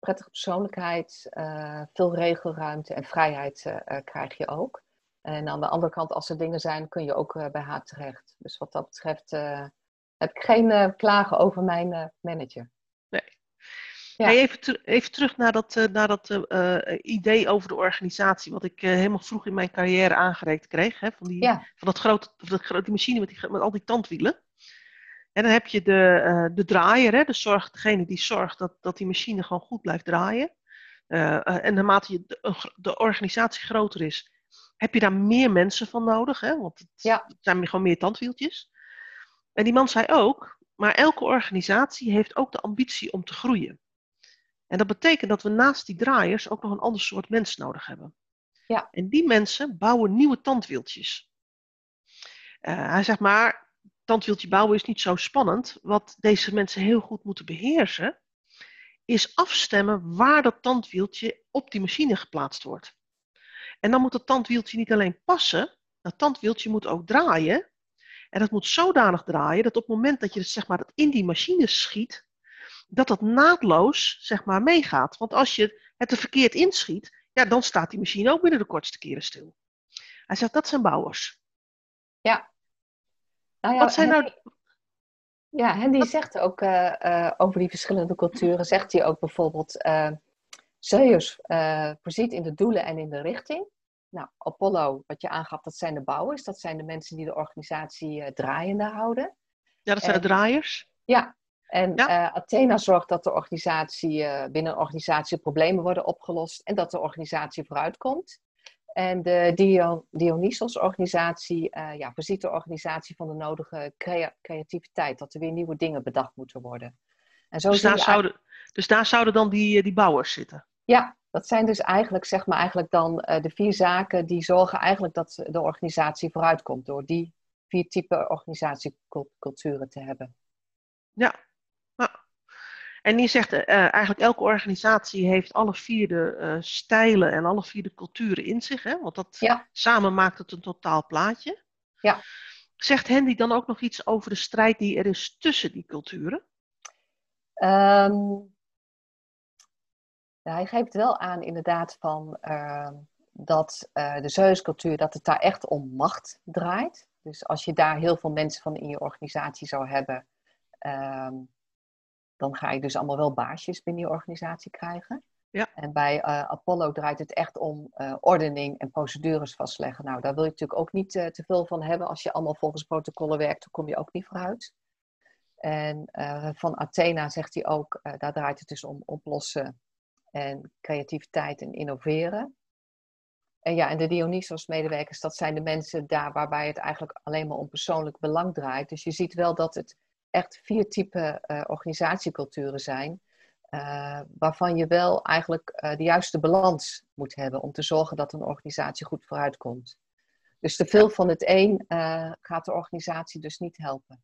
prettige 0.00 0.30
persoonlijkheid, 0.30 1.26
veel 1.92 2.14
regelruimte 2.14 2.94
en 2.94 3.04
vrijheid 3.04 3.74
krijg 4.04 4.36
je 4.36 4.48
ook. 4.48 4.82
En 5.20 5.48
aan 5.48 5.60
de 5.60 5.68
andere 5.68 5.92
kant, 5.92 6.12
als 6.12 6.30
er 6.30 6.38
dingen 6.38 6.60
zijn, 6.60 6.88
kun 6.88 7.04
je 7.04 7.14
ook 7.14 7.32
bij 7.52 7.62
haar 7.62 7.84
terecht. 7.84 8.34
Dus 8.38 8.58
wat 8.58 8.72
dat 8.72 8.86
betreft 8.86 9.30
heb 10.16 10.30
ik 10.30 10.42
geen 10.42 10.96
klagen 10.96 11.38
over 11.38 11.62
mijn 11.62 12.12
manager. 12.20 12.70
Nee. 13.08 13.38
Ja. 14.16 14.28
even, 14.28 14.80
even, 14.84 15.12
terug 15.12 15.36
naar 15.36 15.52
dat, 15.52 15.88
naar 15.92 16.08
dat 16.08 16.28
idee 17.02 17.48
over 17.48 17.68
de 17.68 17.74
organisatie, 17.74 18.52
wat 18.52 18.64
ik 18.64 18.80
helemaal 18.80 19.18
vroeg 19.18 19.46
in 19.46 19.54
mijn 19.54 19.70
carrière 19.70 20.14
aangereikt 20.14 20.66
kreeg. 20.66 21.00
Hè, 21.00 21.12
van, 21.12 21.28
die, 21.28 21.46
van 21.48 21.62
dat 21.78 21.98
grote, 21.98 22.28
van 22.36 22.48
dat 22.48 22.62
grote 22.62 22.90
machine 22.90 23.20
met, 23.20 23.28
die, 23.28 23.50
met 23.50 23.60
al 23.60 23.70
die 23.70 23.84
tandwielen. 23.84 24.40
En 25.32 25.42
dan 25.42 25.52
heb 25.52 25.66
je 25.66 25.82
de, 25.82 26.50
de 26.54 26.64
draaier, 26.64 27.12
hè, 27.12 27.24
de 27.24 27.32
zorg, 27.32 27.70
degene 27.70 28.06
die 28.06 28.18
zorgt 28.18 28.58
dat, 28.58 28.76
dat 28.80 28.96
die 28.96 29.06
machine 29.06 29.42
gewoon 29.42 29.62
goed 29.62 29.80
blijft 29.80 30.04
draaien. 30.04 30.54
en 31.06 31.74
naarmate 31.74 32.12
je 32.12 32.22
de, 32.26 32.70
de, 32.76 32.98
organisatie 32.98 33.64
groter 33.64 34.00
is, 34.00 34.30
heb 34.76 34.94
je 34.94 35.00
daar 35.00 35.12
meer 35.12 35.50
mensen 35.50 35.86
van 35.86 36.04
nodig. 36.04 36.40
Hè, 36.40 36.58
want 36.58 36.78
het, 36.78 36.88
ja. 36.94 37.30
zijn 37.40 37.66
gewoon 37.66 37.84
meer 37.84 37.98
tandwieltjes. 37.98 38.70
En 39.52 39.64
die 39.64 39.72
man 39.72 39.88
zei 39.88 40.06
ook, 40.08 40.58
maar 40.74 40.94
elke 40.94 41.24
organisatie 41.24 42.12
heeft 42.12 42.36
ook 42.36 42.52
de 42.52 42.60
ambitie 42.60 43.12
om 43.12 43.24
te 43.24 43.34
groeien. 43.34 43.80
En 44.66 44.78
dat 44.78 44.86
betekent 44.86 45.30
dat 45.30 45.42
we 45.42 45.48
naast 45.48 45.86
die 45.86 45.96
draaiers 45.96 46.50
ook 46.50 46.62
nog 46.62 46.72
een 46.72 46.78
ander 46.78 47.00
soort 47.00 47.28
mens 47.28 47.56
nodig 47.56 47.86
hebben. 47.86 48.14
Ja. 48.66 48.88
En 48.90 49.08
die 49.08 49.26
mensen 49.26 49.78
bouwen 49.78 50.16
nieuwe 50.16 50.40
tandwieltjes. 50.40 51.30
Uh, 52.60 52.90
hij 52.90 53.02
zegt 53.02 53.18
maar, 53.18 53.69
tandwieltje 54.04 54.48
bouwen 54.48 54.76
is 54.76 54.84
niet 54.84 55.00
zo 55.00 55.16
spannend. 55.16 55.78
Wat 55.82 56.16
deze 56.18 56.54
mensen 56.54 56.82
heel 56.82 57.00
goed 57.00 57.24
moeten 57.24 57.44
beheersen, 57.44 58.20
is 59.04 59.36
afstemmen 59.36 60.16
waar 60.16 60.42
dat 60.42 60.62
tandwieltje 60.62 61.42
op 61.50 61.70
die 61.70 61.80
machine 61.80 62.16
geplaatst 62.16 62.62
wordt. 62.62 62.98
En 63.80 63.90
dan 63.90 64.00
moet 64.00 64.12
dat 64.12 64.26
tandwieltje 64.26 64.78
niet 64.78 64.92
alleen 64.92 65.20
passen, 65.24 65.76
dat 66.00 66.18
tandwieltje 66.18 66.70
moet 66.70 66.86
ook 66.86 67.06
draaien 67.06 67.70
en 68.30 68.40
dat 68.40 68.50
moet 68.50 68.66
zodanig 68.66 69.22
draaien 69.22 69.62
dat 69.62 69.76
op 69.76 69.86
het 69.86 69.96
moment 69.96 70.20
dat 70.20 70.34
je 70.34 70.42
zeg 70.42 70.66
maar, 70.66 70.78
dat 70.78 70.92
in 70.94 71.10
die 71.10 71.24
machine 71.24 71.66
schiet, 71.66 72.26
dat 72.88 73.08
dat 73.08 73.20
naadloos 73.20 74.18
zeg 74.20 74.44
maar, 74.44 74.62
meegaat. 74.62 75.16
Want 75.16 75.32
als 75.32 75.56
je 75.56 75.92
het 75.96 76.10
er 76.10 76.16
verkeerd 76.16 76.54
inschiet, 76.54 77.24
ja, 77.32 77.44
dan 77.44 77.62
staat 77.62 77.90
die 77.90 77.98
machine 77.98 78.30
ook 78.30 78.40
binnen 78.40 78.58
de 78.58 78.66
kortste 78.66 78.98
keren 78.98 79.22
stil. 79.22 79.54
Hij 80.26 80.36
zegt, 80.36 80.52
dat 80.52 80.68
zijn 80.68 80.82
bouwers. 80.82 81.40
Ja. 82.20 82.52
Nou 83.60 83.74
ja 83.74 83.80
Wat 83.80 83.92
zijn 83.92 84.08
nou... 84.08 84.30
Ja, 85.48 85.74
Hendy 85.74 86.04
zegt 86.04 86.38
ook 86.38 86.60
uh, 86.60 86.94
uh, 87.04 87.30
over 87.36 87.58
die 87.58 87.68
verschillende 87.68 88.14
culturen, 88.14 88.64
zegt 88.64 88.92
hij 88.92 89.04
ook 89.04 89.20
bijvoorbeeld, 89.20 89.84
uh, 89.86 90.10
Zeus 90.78 91.38
voorziet 92.02 92.32
in 92.32 92.42
de 92.42 92.54
doelen 92.54 92.84
en 92.84 92.98
in 92.98 93.10
de 93.10 93.20
richting. 93.20 93.66
Nou, 94.08 94.28
Apollo, 94.38 95.04
wat 95.06 95.22
je 95.22 95.28
aangaf, 95.28 95.60
dat 95.60 95.74
zijn 95.74 95.94
de 95.94 96.02
bouwers. 96.02 96.44
Dat 96.44 96.60
zijn 96.60 96.76
de 96.76 96.82
mensen 96.82 97.16
die 97.16 97.24
de 97.24 97.34
organisatie 97.34 98.32
draaiende 98.32 98.84
houden. 98.84 99.36
Ja, 99.82 99.94
dat 99.94 100.02
zijn 100.02 100.20
de 100.20 100.26
draaiers. 100.26 100.88
Ja, 101.04 101.36
en 101.66 101.94
eh, 101.94 102.26
Athena 102.26 102.78
zorgt 102.78 103.08
dat 103.08 103.24
de 103.24 103.32
organisatie, 103.32 104.18
binnen 104.50 104.72
een 104.72 104.78
organisatie 104.78 105.38
problemen 105.38 105.82
worden 105.82 106.06
opgelost 106.06 106.60
en 106.60 106.74
dat 106.74 106.90
de 106.90 107.00
organisatie 107.00 107.64
vooruitkomt. 107.64 108.40
En 108.92 109.22
de 109.22 109.52
Dion 109.54 110.04
Dionysos-organisatie 110.10 111.78
ja, 111.96 112.12
voorziet 112.12 112.40
de 112.40 112.50
organisatie 112.50 113.16
van 113.16 113.28
de 113.28 113.34
nodige 113.34 113.94
creativiteit, 114.42 115.18
dat 115.18 115.34
er 115.34 115.40
weer 115.40 115.52
nieuwe 115.52 115.76
dingen 115.76 116.02
bedacht 116.02 116.36
moeten 116.36 116.60
worden. 116.60 116.98
En 117.48 117.60
zo 117.60 117.70
dus, 117.70 117.80
daar 117.80 117.98
zouden, 117.98 118.40
dus 118.72 118.86
daar 118.86 119.06
zouden 119.06 119.32
dan 119.32 119.50
die, 119.50 119.82
die 119.82 119.92
bouwers 119.92 120.32
zitten? 120.32 120.66
Ja, 120.84 121.16
dat 121.30 121.46
zijn 121.46 121.66
dus 121.66 121.78
eigenlijk, 121.78 122.24
zeg 122.24 122.46
maar, 122.46 122.58
eigenlijk 122.58 122.90
dan 122.90 123.24
uh, 123.28 123.40
de 123.40 123.50
vier 123.50 123.72
zaken 123.72 124.26
die 124.26 124.42
zorgen 124.42 124.78
eigenlijk 124.78 125.14
dat 125.14 125.42
de 125.46 125.60
organisatie 125.60 126.30
vooruitkomt. 126.30 126.86
Door 126.86 127.04
die 127.04 127.34
vier 127.68 127.88
type 127.88 128.28
organisatieculturen 128.28 129.88
te 129.88 130.00
hebben. 130.00 130.34
Ja. 131.12 131.34
En 133.02 133.18
je 133.18 133.26
zegt 133.26 133.52
uh, 133.52 133.68
eigenlijk 133.68 134.20
elke 134.20 134.42
organisatie 134.42 135.26
heeft 135.26 135.52
alle 135.52 135.74
vier 135.74 136.08
de 136.08 136.36
uh, 136.40 136.56
stijlen 136.60 137.32
en 137.32 137.44
alle 137.44 137.62
vier 137.62 137.82
de 137.82 137.94
culturen 137.94 138.44
in 138.44 138.62
zich. 138.62 138.82
Hè? 138.82 139.00
Want 139.00 139.14
dat 139.14 139.36
ja. 139.38 139.68
samen 139.72 140.14
maakt 140.14 140.38
het 140.38 140.52
een 140.52 140.60
totaal 140.60 141.06
plaatje. 141.06 141.62
Ja. 142.00 142.20
Zegt 142.76 143.08
Hendy 143.08 143.34
dan 143.34 143.52
ook 143.52 143.66
nog 143.66 143.80
iets 143.80 144.06
over 144.06 144.30
de 144.30 144.36
strijd 144.36 144.78
die 144.78 144.98
er 144.98 145.06
is 145.06 145.36
tussen 145.38 145.72
die 145.72 145.84
culturen? 145.86 146.44
Um, 147.54 148.54
hij 150.42 150.66
geeft 150.66 150.94
wel 150.94 151.18
aan 151.18 151.42
inderdaad 151.42 151.96
van 151.98 152.38
uh, 152.42 152.90
dat 153.32 153.88
uh, 153.94 154.20
de 154.20 154.28
Zeuscultuur, 154.28 154.96
dat 154.96 155.14
het 155.14 155.24
daar 155.24 155.38
echt 155.38 155.66
om 155.66 155.88
macht 155.96 156.40
draait. 156.44 157.08
Dus 157.22 157.46
als 157.46 157.64
je 157.64 157.72
daar 157.72 157.98
heel 157.98 158.16
veel 158.16 158.30
mensen 158.30 158.62
van 158.62 158.76
in 158.76 158.88
je 158.88 159.00
organisatie 159.00 159.66
zou 159.66 159.88
hebben, 159.88 160.26
uh, 160.86 161.30
dan 162.40 162.56
ga 162.56 162.70
je 162.70 162.80
dus 162.80 162.96
allemaal 162.96 163.16
wel 163.16 163.32
baasjes 163.32 163.82
binnen 163.82 164.02
je 164.02 164.10
organisatie 164.10 164.70
krijgen. 164.70 165.24
Ja. 165.50 165.66
En 165.74 165.92
bij 165.92 166.14
uh, 166.16 166.42
Apollo 166.42 166.92
draait 166.92 167.18
het 167.18 167.34
echt 167.34 167.58
om 167.58 167.92
uh, 167.96 168.16
ordening 168.20 168.78
en 168.78 168.90
procedures 168.90 169.54
vastleggen. 169.54 170.04
Nou, 170.04 170.20
daar 170.20 170.34
wil 170.34 170.44
je 170.44 170.50
natuurlijk 170.50 170.80
ook 170.80 170.92
niet 170.92 171.14
uh, 171.14 171.26
te 171.26 171.44
veel 171.44 171.66
van 171.66 171.82
hebben. 171.82 172.08
Als 172.08 172.22
je 172.22 172.32
allemaal 172.32 172.54
volgens 172.54 172.82
protocollen 172.82 173.38
werkt, 173.38 173.60
dan 173.60 173.70
kom 173.70 173.88
je 173.88 173.96
ook 173.96 174.12
niet 174.12 174.26
vooruit. 174.26 174.72
En 175.56 176.08
van 176.56 176.78
Athena 176.78 177.28
zegt 177.28 177.54
hij 177.54 177.66
ook, 177.66 178.00
daar 178.16 178.32
draait 178.32 178.58
het 178.58 178.68
dus 178.68 178.84
om 178.84 179.02
oplossen 179.04 179.80
en 180.30 180.72
creativiteit 180.80 181.60
en 181.60 181.72
innoveren. 181.72 182.56
En 183.60 183.74
ja, 183.74 183.88
en 183.88 183.98
de 183.98 184.06
Dionysos-medewerkers, 184.06 185.20
dat 185.20 185.36
zijn 185.36 185.54
de 185.54 185.60
mensen 185.60 186.06
daar 186.06 186.32
waarbij 186.32 186.66
het 186.66 186.76
eigenlijk 186.76 187.20
alleen 187.22 187.46
maar 187.46 187.56
om 187.56 187.68
persoonlijk 187.68 188.18
belang 188.18 188.54
draait. 188.54 188.88
Dus 188.88 189.04
je 189.04 189.10
ziet 189.10 189.34
wel 189.34 189.54
dat 189.54 189.74
het 189.74 189.96
echt 190.30 190.60
vier 190.62 190.88
typen 190.88 191.40
uh, 191.46 191.62
organisatieculturen 191.66 192.78
zijn, 192.80 193.20
uh, 193.70 194.20
waarvan 194.38 194.76
je 194.76 194.86
wel 194.86 195.24
eigenlijk 195.24 195.72
uh, 195.74 195.96
de 195.96 196.02
juiste 196.02 196.40
balans 196.40 197.04
moet 197.14 197.34
hebben 197.34 197.60
om 197.60 197.72
te 197.72 197.82
zorgen 197.82 198.16
dat 198.16 198.32
een 198.32 198.42
organisatie 198.42 199.06
goed 199.06 199.24
vooruitkomt. 199.24 199.98
Dus 200.60 200.76
te 200.76 200.86
veel 200.86 201.10
van 201.10 201.28
het 201.28 201.48
een 201.48 201.84
gaat 202.40 202.64
de 202.64 202.72
organisatie 202.72 203.40
dus 203.40 203.58
niet 203.58 203.76
helpen. 203.76 204.22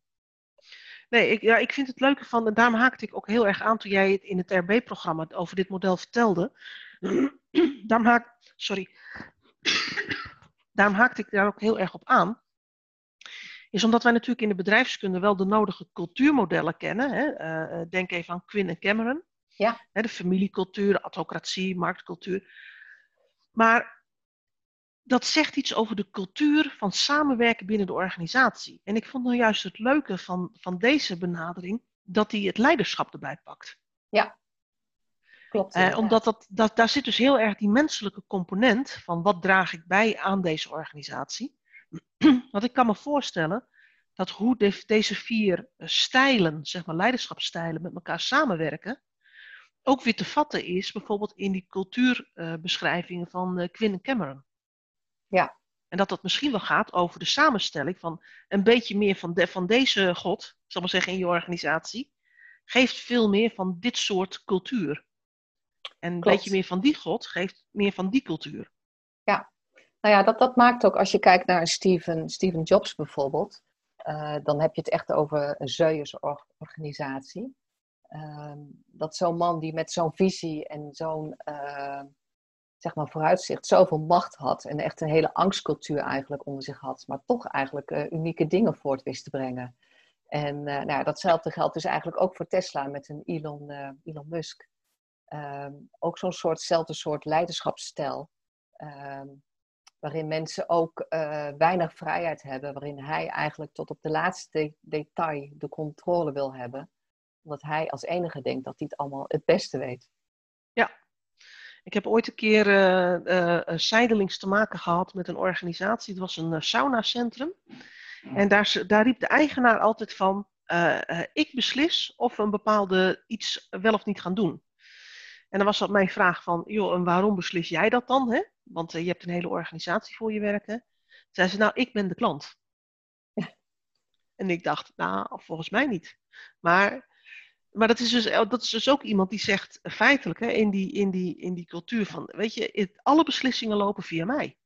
Nee, 1.09 1.29
ik, 1.31 1.41
ja, 1.41 1.57
ik 1.57 1.73
vind 1.73 1.87
het 1.87 1.99
leuke 1.99 2.25
van, 2.25 2.47
en 2.47 2.53
daarom 2.53 2.79
haakte 2.79 3.05
ik 3.05 3.15
ook 3.15 3.27
heel 3.27 3.47
erg 3.47 3.61
aan 3.61 3.77
toen 3.77 3.91
jij 3.91 4.11
het 4.11 4.23
in 4.23 4.37
het 4.37 4.51
RB-programma 4.51 5.25
over 5.29 5.55
dit 5.55 5.69
model 5.69 5.97
vertelde. 5.97 6.51
daarom, 7.87 8.07
haak, 8.07 8.37
sorry. 8.55 8.89
daarom 10.77 10.95
haakte 10.95 11.21
ik 11.21 11.29
daar 11.29 11.47
ook 11.47 11.59
heel 11.59 11.79
erg 11.79 11.93
op 11.93 12.05
aan. 12.05 12.41
Is 13.77 13.83
omdat 13.83 14.03
wij 14.03 14.11
natuurlijk 14.11 14.41
in 14.41 14.49
de 14.49 14.55
bedrijfskunde 14.55 15.19
wel 15.19 15.35
de 15.35 15.45
nodige 15.45 15.87
cultuurmodellen 15.93 16.77
kennen. 16.77 17.11
Hè? 17.11 17.25
Uh, 17.79 17.85
denk 17.89 18.11
even 18.11 18.33
aan 18.33 18.45
Quinn 18.45 18.69
en 18.69 18.79
Cameron. 18.79 19.23
Ja. 19.47 19.87
Hè, 19.91 20.01
de 20.01 20.09
familiecultuur, 20.09 20.93
de 20.93 21.01
autocratie, 21.01 21.75
marktcultuur. 21.75 22.49
Maar 23.51 24.03
dat 25.03 25.25
zegt 25.25 25.55
iets 25.55 25.75
over 25.75 25.95
de 25.95 26.09
cultuur 26.09 26.75
van 26.77 26.91
samenwerken 26.91 27.65
binnen 27.65 27.87
de 27.87 27.93
organisatie. 27.93 28.81
En 28.83 28.95
ik 28.95 29.05
vond 29.05 29.23
nou 29.23 29.35
juist 29.35 29.63
het 29.63 29.79
leuke 29.79 30.17
van, 30.17 30.49
van 30.53 30.77
deze 30.77 31.17
benadering, 31.17 31.81
dat 32.03 32.31
hij 32.31 32.41
het 32.41 32.57
leiderschap 32.57 33.13
erbij 33.13 33.39
pakt. 33.43 33.77
Ja, 34.09 34.37
klopt. 35.49 35.75
Eh, 35.75 35.97
omdat 35.97 36.23
dat, 36.23 36.47
dat, 36.49 36.75
daar 36.75 36.89
zit 36.89 37.05
dus 37.05 37.17
heel 37.17 37.39
erg 37.39 37.57
die 37.57 37.69
menselijke 37.69 38.23
component 38.27 38.91
van 38.91 39.21
wat 39.21 39.41
draag 39.41 39.73
ik 39.73 39.85
bij 39.85 40.17
aan 40.17 40.41
deze 40.41 40.69
organisatie. 40.71 41.57
Want 42.51 42.63
ik 42.63 42.73
kan 42.73 42.85
me 42.85 42.95
voorstellen 42.95 43.67
dat 44.13 44.29
hoe 44.29 44.57
de, 44.57 44.83
deze 44.85 45.15
vier 45.15 45.69
eh, 45.77 45.87
stijlen, 45.87 46.65
zeg 46.65 46.85
maar 46.85 46.95
leiderschapsstijlen, 46.95 47.81
met 47.81 47.93
elkaar 47.93 48.19
samenwerken, 48.19 49.01
ook 49.83 50.03
weer 50.03 50.15
te 50.15 50.25
vatten 50.25 50.65
is, 50.65 50.91
bijvoorbeeld 50.91 51.33
in 51.35 51.51
die 51.51 51.65
cultuurbeschrijvingen 51.69 53.27
van 53.27 53.59
uh, 53.59 53.67
Quinn 53.71 54.01
Cameron. 54.01 54.43
Ja. 55.27 55.57
En 55.87 55.97
dat 55.97 56.09
dat 56.09 56.23
misschien 56.23 56.51
wel 56.51 56.59
gaat 56.59 56.93
over 56.93 57.19
de 57.19 57.25
samenstelling 57.25 57.99
van 57.99 58.23
een 58.47 58.63
beetje 58.63 58.97
meer 58.97 59.15
van, 59.15 59.33
de, 59.33 59.47
van 59.47 59.67
deze 59.67 60.15
God, 60.15 60.57
zal 60.65 60.81
maar 60.81 60.89
zeggen, 60.89 61.11
in 61.11 61.17
je 61.17 61.27
organisatie, 61.27 62.11
geeft 62.65 62.95
veel 62.95 63.29
meer 63.29 63.51
van 63.51 63.77
dit 63.79 63.97
soort 63.97 64.43
cultuur. 64.43 65.05
En 65.99 66.13
een 66.13 66.19
beetje 66.19 66.51
meer 66.51 66.63
van 66.63 66.79
die 66.79 66.95
God 66.95 67.27
geeft 67.27 67.65
meer 67.71 67.91
van 67.91 68.09
die 68.09 68.21
cultuur. 68.21 68.71
Ja, 69.23 69.51
Nou 70.01 70.15
ja, 70.15 70.23
dat, 70.23 70.39
dat 70.39 70.55
maakt 70.55 70.85
ook, 70.85 70.95
als 70.95 71.11
je 71.11 71.19
kijkt 71.19 71.47
naar 71.47 71.67
Steven, 71.67 72.29
Steven 72.29 72.61
Jobs 72.61 72.95
bijvoorbeeld, 72.95 73.61
uh, 74.07 74.35
dan 74.43 74.61
heb 74.61 74.75
je 74.75 74.81
het 74.81 74.89
echt 74.89 75.11
over 75.11 75.55
een 75.57 75.67
Zeus-organisatie. 75.67 77.55
Ehm, 78.07 78.59
dat 78.85 79.15
zo'n 79.15 79.37
man 79.37 79.59
die 79.59 79.73
met 79.73 79.91
zo'n 79.91 80.13
visie 80.13 80.67
en 80.67 80.89
zo'n 80.91 81.35
uh, 81.49 82.01
zeg 82.77 82.95
maar 82.95 83.07
vooruitzicht 83.07 83.65
zoveel 83.65 83.99
macht 83.99 84.35
had 84.35 84.65
en 84.65 84.77
echt 84.77 85.01
een 85.01 85.09
hele 85.09 85.33
angstcultuur 85.33 85.97
eigenlijk 85.97 86.45
onder 86.45 86.63
zich 86.63 86.79
had, 86.79 87.03
maar 87.07 87.21
toch 87.25 87.47
eigenlijk 87.47 87.91
uh, 87.91 88.11
unieke 88.11 88.47
dingen 88.47 88.75
voort 88.75 89.03
wist 89.03 89.23
te 89.23 89.29
brengen. 89.29 89.75
En 90.27 90.63
nou, 90.63 91.03
datzelfde 91.03 91.51
geldt 91.51 91.73
dus 91.73 91.83
eigenlijk 91.83 92.21
ook 92.21 92.35
voor 92.35 92.47
Tesla 92.47 92.87
met 92.87 93.09
een 93.09 93.21
Elon, 93.25 93.71
Elon 94.03 94.27
Musk. 94.29 94.67
Ehm, 95.25 95.73
ook 95.99 96.17
zo'n 96.17 96.31
soortzelfde 96.31 96.93
soort 96.93 97.25
leiderschapsstijl. 97.25 98.29
Ehm, 98.73 99.27
waarin 99.99 100.27
mensen 100.27 100.69
ook 100.69 101.05
uh, 101.09 101.47
weinig 101.57 101.93
vrijheid 101.93 102.41
hebben, 102.41 102.73
waarin 102.73 102.99
hij 102.99 103.27
eigenlijk 103.27 103.73
tot 103.73 103.89
op 103.89 103.97
de 104.01 104.09
laatste 104.09 104.73
detail 104.79 105.49
de 105.53 105.69
controle 105.69 106.31
wil 106.31 106.55
hebben, 106.55 106.89
omdat 107.41 107.61
hij 107.61 107.89
als 107.89 108.01
enige 108.01 108.41
denkt 108.41 108.65
dat 108.65 108.79
hij 108.79 108.87
het 108.89 108.99
allemaal 108.99 109.25
het 109.27 109.45
beste 109.45 109.77
weet. 109.77 110.09
Ja, 110.73 110.91
ik 111.83 111.93
heb 111.93 112.07
ooit 112.07 112.27
een 112.27 112.35
keer 112.35 112.67
uh, 112.67 113.77
zijdelings 113.77 114.37
te 114.37 114.47
maken 114.47 114.79
gehad 114.79 115.13
met 115.13 115.27
een 115.27 115.37
organisatie, 115.37 116.13
het 116.13 116.21
was 116.21 116.37
een 116.37 116.61
saunacentrum. 116.61 117.53
En 118.35 118.47
daar, 118.47 118.83
daar 118.87 119.03
riep 119.03 119.19
de 119.19 119.27
eigenaar 119.27 119.79
altijd 119.79 120.13
van, 120.13 120.47
ik 121.33 121.51
beslis 121.53 122.13
of 122.15 122.35
we 122.35 122.43
een 122.43 122.49
bepaalde 122.49 123.23
iets 123.27 123.67
wel 123.69 123.93
of 123.93 124.05
niet 124.05 124.21
gaan 124.21 124.33
doen. 124.33 124.63
En 125.49 125.57
dan 125.57 125.65
was 125.65 125.79
dat 125.79 125.89
mijn 125.89 126.09
vraag 126.09 126.43
van, 126.43 126.63
joh, 126.65 126.93
en 126.93 127.03
waarom 127.03 127.35
beslis 127.35 127.69
jij 127.69 127.89
dat 127.89 128.07
dan? 128.07 128.31
Hè? 128.31 128.41
Want 128.69 128.93
uh, 128.93 129.01
je 129.01 129.07
hebt 129.07 129.23
een 129.23 129.33
hele 129.33 129.49
organisatie 129.49 130.15
voor 130.15 130.33
je 130.33 130.39
werken. 130.39 130.85
Zei 131.31 131.47
ze, 131.47 131.57
nou, 131.57 131.71
ik 131.73 131.93
ben 131.93 132.07
de 132.07 132.15
klant. 132.15 132.55
En 134.35 134.49
ik 134.49 134.63
dacht, 134.63 134.93
nou, 134.95 135.41
volgens 135.43 135.69
mij 135.69 135.85
niet. 135.85 136.17
Maar, 136.59 137.07
maar 137.71 137.87
dat, 137.87 137.99
is 137.99 138.09
dus, 138.09 138.25
eh, 138.25 138.49
dat 138.49 138.61
is 138.61 138.69
dus 138.69 138.89
ook 138.89 139.03
iemand 139.03 139.29
die 139.29 139.39
zegt, 139.39 139.79
feitelijk, 139.83 140.39
hè, 140.39 140.47
in, 140.47 140.69
die, 140.69 140.91
in, 140.91 141.11
die, 141.11 141.37
in 141.37 141.53
die 141.53 141.65
cultuur 141.65 142.05
van, 142.05 142.23
weet 142.35 142.53
je, 142.53 142.69
het, 142.71 142.99
alle 143.03 143.23
beslissingen 143.23 143.77
lopen 143.77 144.03
via 144.03 144.25
mij. 144.25 144.57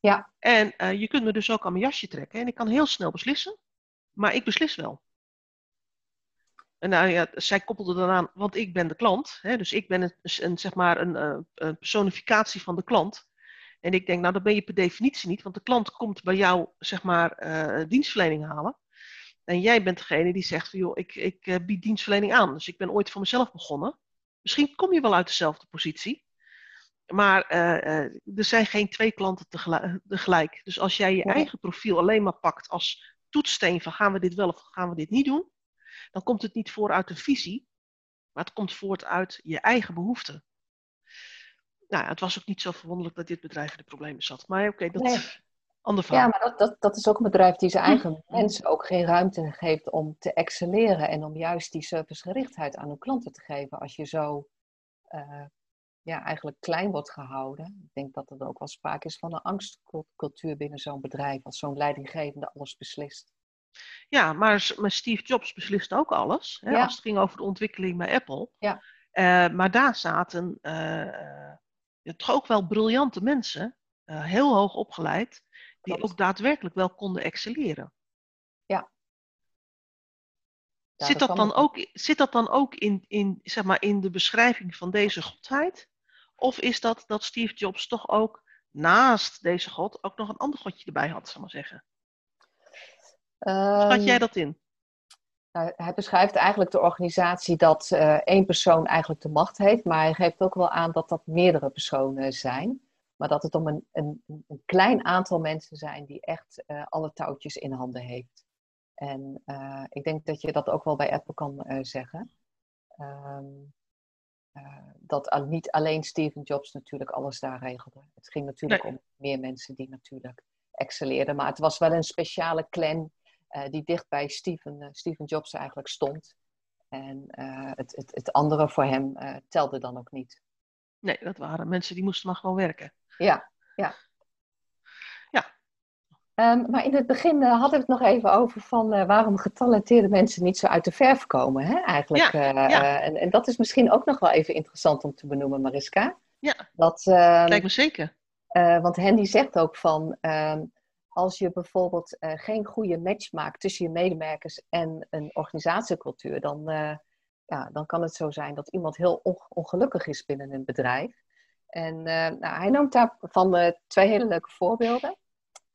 Ja. 0.00 0.32
En 0.38 0.74
uh, 0.78 0.92
je 1.00 1.08
kunt 1.08 1.24
me 1.24 1.32
dus 1.32 1.50
ook 1.50 1.64
aan 1.64 1.72
mijn 1.72 1.84
jasje 1.84 2.08
trekken. 2.08 2.40
En 2.40 2.46
ik 2.46 2.54
kan 2.54 2.68
heel 2.68 2.86
snel 2.86 3.10
beslissen, 3.10 3.58
maar 4.12 4.34
ik 4.34 4.44
beslis 4.44 4.74
wel. 4.74 5.02
En 6.78 6.90
nou 6.90 7.08
ja, 7.08 7.28
zij 7.32 7.60
koppelde 7.60 7.94
dan 7.94 8.08
aan, 8.08 8.30
want 8.34 8.56
ik 8.56 8.72
ben 8.72 8.88
de 8.88 8.94
klant. 8.94 9.38
Hè, 9.42 9.56
dus 9.56 9.72
ik 9.72 9.88
ben 9.88 10.02
een, 10.02 10.14
een 10.22 10.58
zeg 10.58 10.74
maar 10.74 11.00
een, 11.00 11.16
eh, 11.16 11.38
een, 11.54 11.78
personificatie 11.78 12.62
van 12.62 12.76
de 12.76 12.84
klant. 12.84 13.28
En 13.80 13.92
ik 13.92 14.06
denk, 14.06 14.20
nou, 14.20 14.32
dat 14.32 14.42
ben 14.42 14.54
je 14.54 14.62
per 14.62 14.74
definitie 14.74 15.28
niet, 15.28 15.42
want 15.42 15.54
de 15.54 15.62
klant 15.62 15.90
komt 15.90 16.22
bij 16.22 16.34
jou, 16.34 16.68
zeg 16.78 17.02
maar, 17.02 17.46
uh, 17.46 17.88
dienstverlening 17.88 18.46
halen. 18.46 18.76
En 19.44 19.60
jij 19.60 19.82
bent 19.82 19.98
degene 19.98 20.32
die 20.32 20.42
zegt, 20.42 20.70
van, 20.70 20.78
joh, 20.78 20.98
ik, 20.98 21.14
ik 21.14 21.46
uh, 21.46 21.56
bied 21.66 21.82
dienstverlening 21.82 22.32
aan. 22.32 22.52
Dus 22.52 22.68
ik 22.68 22.78
ben 22.78 22.90
ooit 22.90 23.10
voor 23.10 23.20
mezelf 23.20 23.52
begonnen. 23.52 23.98
Misschien 24.42 24.74
kom 24.74 24.92
je 24.92 25.00
wel 25.00 25.14
uit 25.14 25.26
dezelfde 25.26 25.66
positie. 25.70 26.24
Maar 27.06 27.48
er 27.48 28.44
zijn 28.44 28.66
geen 28.66 28.88
twee 28.88 29.12
klanten 29.12 29.46
tegelijk. 30.08 30.60
Dus 30.64 30.80
als 30.80 30.96
jij 30.96 31.16
je 31.16 31.24
eigen 31.24 31.58
profiel 31.58 31.98
alleen 31.98 32.22
maar 32.22 32.38
pakt 32.38 32.68
als 32.68 33.16
toetssteen 33.28 33.80
van 33.80 33.92
gaan 33.92 34.12
we 34.12 34.18
dit 34.18 34.34
wel 34.34 34.48
of 34.48 34.60
gaan 34.70 34.88
we 34.88 34.94
dit 34.94 35.10
niet 35.10 35.24
doen, 35.24 35.50
dan 36.10 36.22
komt 36.22 36.42
het 36.42 36.54
niet 36.54 36.70
voort 36.70 36.92
uit 36.92 37.10
een 37.10 37.16
visie, 37.16 37.66
maar 38.32 38.44
het 38.44 38.52
komt 38.52 38.74
voort 38.74 39.04
uit 39.04 39.40
je 39.42 39.60
eigen 39.60 39.94
behoeften. 39.94 40.44
Nou, 41.88 42.04
het 42.04 42.20
was 42.20 42.38
ook 42.38 42.46
niet 42.46 42.60
zo 42.60 42.70
verwonderlijk 42.70 43.16
dat 43.16 43.26
dit 43.26 43.40
bedrijf 43.40 43.70
in 43.70 43.76
de 43.76 43.82
problemen 43.82 44.22
zat. 44.22 44.48
Maar 44.48 44.68
oké, 44.68 44.90
dat 44.90 45.04
is 45.04 45.42
ander 45.80 46.04
verhaal. 46.04 46.22
Ja, 46.22 46.28
maar 46.28 46.40
dat, 46.50 46.58
dat, 46.58 46.80
dat 46.80 46.96
is 46.96 47.08
ook 47.08 47.16
een 47.16 47.30
bedrijf 47.30 47.56
die 47.56 47.68
zijn 47.68 47.84
eigen 47.84 48.24
mensen 48.26 48.66
ook 48.66 48.86
geen 48.86 49.04
ruimte 49.04 49.52
geeft 49.52 49.90
om 49.90 50.16
te 50.18 50.32
excelleren 50.32 51.08
en 51.08 51.24
om 51.24 51.36
juist 51.36 51.72
die 51.72 51.82
servicegerichtheid 51.82 52.76
aan 52.76 52.88
hun 52.88 52.98
klanten 52.98 53.32
te 53.32 53.40
geven. 53.40 53.78
Als 53.78 53.96
je 53.96 54.04
zo 54.04 54.48
uh, 55.08 55.44
ja, 56.02 56.24
eigenlijk 56.24 56.56
klein 56.60 56.90
wordt 56.90 57.10
gehouden. 57.10 57.80
Ik 57.84 57.94
denk 57.94 58.14
dat 58.14 58.30
er 58.30 58.46
ook 58.46 58.58
wel 58.58 58.68
sprake 58.68 59.06
is 59.06 59.18
van 59.18 59.34
een 59.34 59.40
angstcultuur 59.40 60.56
binnen 60.56 60.78
zo'n 60.78 61.00
bedrijf, 61.00 61.44
als 61.44 61.58
zo'n 61.58 61.76
leidinggevende 61.76 62.50
alles 62.54 62.76
beslist. 62.76 63.32
Ja, 64.08 64.32
maar, 64.32 64.72
maar 64.76 64.90
Steve 64.90 65.22
Jobs 65.22 65.52
beslist 65.52 65.92
ook 65.92 66.12
alles. 66.12 66.58
Hè, 66.60 66.78
Als 66.78 66.92
het 66.92 67.02
ging 67.02 67.18
over 67.18 67.36
de 67.36 67.42
ontwikkeling 67.42 67.98
bij 67.98 68.14
Apple. 68.14 68.50
Ja. 68.58 68.82
Uh, 69.12 69.56
maar 69.56 69.70
daar 69.70 69.96
zaten 69.96 70.58
uh, 70.62 72.14
toch 72.16 72.30
ook 72.30 72.46
wel 72.46 72.66
briljante 72.66 73.22
mensen, 73.22 73.76
uh, 74.04 74.24
heel 74.24 74.54
hoog 74.54 74.74
opgeleid, 74.74 75.42
die 75.80 75.94
Klopt. 75.94 76.02
ook 76.02 76.16
daadwerkelijk 76.16 76.74
wel 76.74 76.94
konden 76.94 77.22
excelleren. 77.22 77.92
Ja. 78.66 78.90
ja 80.96 81.06
zit, 81.06 81.18
dat 81.18 81.36
dan 81.36 81.54
ook, 81.54 81.88
zit 81.92 82.18
dat 82.18 82.32
dan 82.32 82.48
ook 82.48 82.74
in, 82.74 83.04
in, 83.08 83.40
zeg 83.42 83.64
maar, 83.64 83.82
in 83.82 84.00
de 84.00 84.10
beschrijving 84.10 84.76
van 84.76 84.90
deze 84.90 85.22
godheid? 85.22 85.88
Of 86.34 86.58
is 86.58 86.80
dat 86.80 87.04
dat 87.06 87.24
Steve 87.24 87.54
Jobs 87.54 87.86
toch 87.86 88.08
ook 88.08 88.42
naast 88.70 89.42
deze 89.42 89.70
god 89.70 90.02
ook 90.02 90.16
nog 90.16 90.28
een 90.28 90.36
ander 90.36 90.58
godje 90.58 90.86
erbij 90.86 91.08
had, 91.08 91.28
zal 91.28 91.40
maar 91.40 91.50
zeggen? 91.50 91.84
Schat 93.38 94.04
jij 94.04 94.10
ehm, 94.10 94.18
dat 94.18 94.36
in? 94.36 94.58
Nou, 95.52 95.72
hij 95.76 95.94
beschrijft 95.94 96.34
eigenlijk 96.34 96.70
de 96.70 96.80
organisatie 96.80 97.56
dat 97.56 97.90
uh, 97.92 98.14
één 98.14 98.44
persoon 98.44 98.86
eigenlijk 98.86 99.20
de 99.20 99.28
macht 99.28 99.58
heeft, 99.58 99.84
maar 99.84 100.02
hij 100.02 100.14
geeft 100.14 100.40
ook 100.40 100.54
wel 100.54 100.70
aan 100.70 100.92
dat 100.92 101.08
dat 101.08 101.26
meerdere 101.26 101.70
personen 101.70 102.32
zijn. 102.32 102.80
Maar 103.16 103.28
dat 103.28 103.42
het 103.42 103.54
om 103.54 103.66
een, 103.66 103.86
een, 103.92 104.22
een 104.26 104.62
klein 104.64 105.04
aantal 105.04 105.38
mensen 105.38 105.76
zijn 105.76 106.04
die 106.04 106.20
echt 106.20 106.64
uh, 106.66 106.86
alle 106.88 107.12
touwtjes 107.12 107.56
in 107.56 107.72
handen 107.72 108.02
heeft. 108.02 108.44
En 108.94 109.42
uh, 109.46 109.84
ik 109.88 110.04
denk 110.04 110.26
dat 110.26 110.40
je 110.40 110.52
dat 110.52 110.68
ook 110.68 110.84
wel 110.84 110.96
bij 110.96 111.12
Apple 111.12 111.34
kan 111.34 111.64
zeggen. 111.80 112.30
Um, 112.98 113.74
dat 114.98 115.46
niet 115.46 115.70
alleen 115.70 116.02
Steve 116.02 116.40
Jobs 116.40 116.72
natuurlijk 116.72 117.10
alles 117.10 117.40
daar 117.40 117.62
regelde. 117.62 118.00
Het 118.14 118.30
ging 118.30 118.46
natuurlijk 118.46 118.82
nee. 118.82 118.92
om 118.92 119.00
meer 119.16 119.40
mensen 119.40 119.74
die 119.74 119.88
natuurlijk 119.88 120.42
excelleerden. 120.70 121.36
Maar 121.36 121.46
het 121.46 121.58
was 121.58 121.78
wel 121.78 121.92
een 121.92 122.02
speciale 122.02 122.66
clan 122.70 123.10
die 123.70 123.84
dicht 123.84 124.08
bij 124.08 124.28
Steven, 124.28 124.76
uh, 124.80 124.88
Steven 124.90 125.24
Jobs 125.24 125.52
eigenlijk 125.52 125.88
stond. 125.88 126.34
En 126.88 127.24
uh, 127.30 127.70
het, 127.74 127.96
het, 127.96 128.10
het 128.14 128.32
andere 128.32 128.68
voor 128.68 128.84
hem 128.84 129.14
telde 129.48 129.78
dan 129.78 129.98
ook 129.98 130.10
niet. 130.10 130.42
Nee, 130.98 131.18
dat 131.20 131.38
waren 131.38 131.68
mensen 131.68 131.94
die 131.94 132.04
moesten 132.04 132.26
maar 132.26 132.36
gewoon 132.36 132.56
werken. 132.56 132.92
Ja, 133.18 133.50
ja. 133.74 133.94
Ja. 135.30 135.44
Um, 136.52 136.70
maar 136.70 136.84
in 136.84 136.94
het 136.94 137.06
begin 137.06 137.42
hadden 137.42 137.70
we 137.70 137.76
het 137.76 138.00
nog 138.00 138.02
even 138.02 138.32
over 138.32 138.60
van 138.60 138.88
waarom 139.06 139.38
getalenteerde 139.38 140.08
mensen 140.08 140.44
niet 140.44 140.58
zo 140.58 140.66
uit 140.66 140.84
de 140.84 140.92
verf 140.92 141.26
komen, 141.26 141.64
hè, 141.64 141.78
eigenlijk. 141.78 142.32
Ja, 142.32 142.68
ja. 142.68 143.00
En, 143.00 143.16
en, 143.16 143.30
dat 143.30 143.48
is 143.48 143.56
misschien 143.56 143.92
ook 143.92 144.04
nog 144.04 144.18
wel 144.18 144.30
even 144.30 144.54
interessant 144.54 145.04
om 145.04 145.14
te 145.14 145.26
benoemen, 145.26 145.60
Mariska. 145.60 146.18
Ja, 146.38 146.68
dat, 146.72 147.04
uh, 147.06 147.44
lijkt 147.46 147.62
me 147.62 147.68
zeker. 147.68 148.16
want 148.80 148.96
Hendy 148.96 149.24
zegt 149.24 149.58
ook 149.58 149.76
van, 149.76 150.16
uh, 150.20 150.56
als 151.16 151.38
je 151.38 151.50
bijvoorbeeld 151.52 152.16
uh, 152.20 152.32
geen 152.34 152.64
goede 152.64 152.98
match 152.98 153.32
maakt 153.32 153.60
tussen 153.60 153.86
je 153.86 153.92
medewerkers 153.92 154.62
en 154.68 155.06
een 155.10 155.30
organisatiecultuur, 155.32 156.40
dan, 156.40 156.70
uh, 156.70 156.96
ja, 157.46 157.70
dan 157.72 157.86
kan 157.86 158.02
het 158.02 158.14
zo 158.14 158.30
zijn 158.30 158.54
dat 158.54 158.68
iemand 158.68 158.96
heel 158.96 159.20
ongelukkig 159.48 160.06
is 160.06 160.24
binnen 160.24 160.52
een 160.52 160.64
bedrijf. 160.64 161.22
En 161.68 161.94
uh, 161.94 162.04
nou, 162.28 162.56
hij 162.56 162.70
noemt 162.70 162.92
daarvan 162.92 163.74
twee 163.86 164.08
hele 164.08 164.26
leuke 164.26 164.50
voorbeelden. 164.50 165.10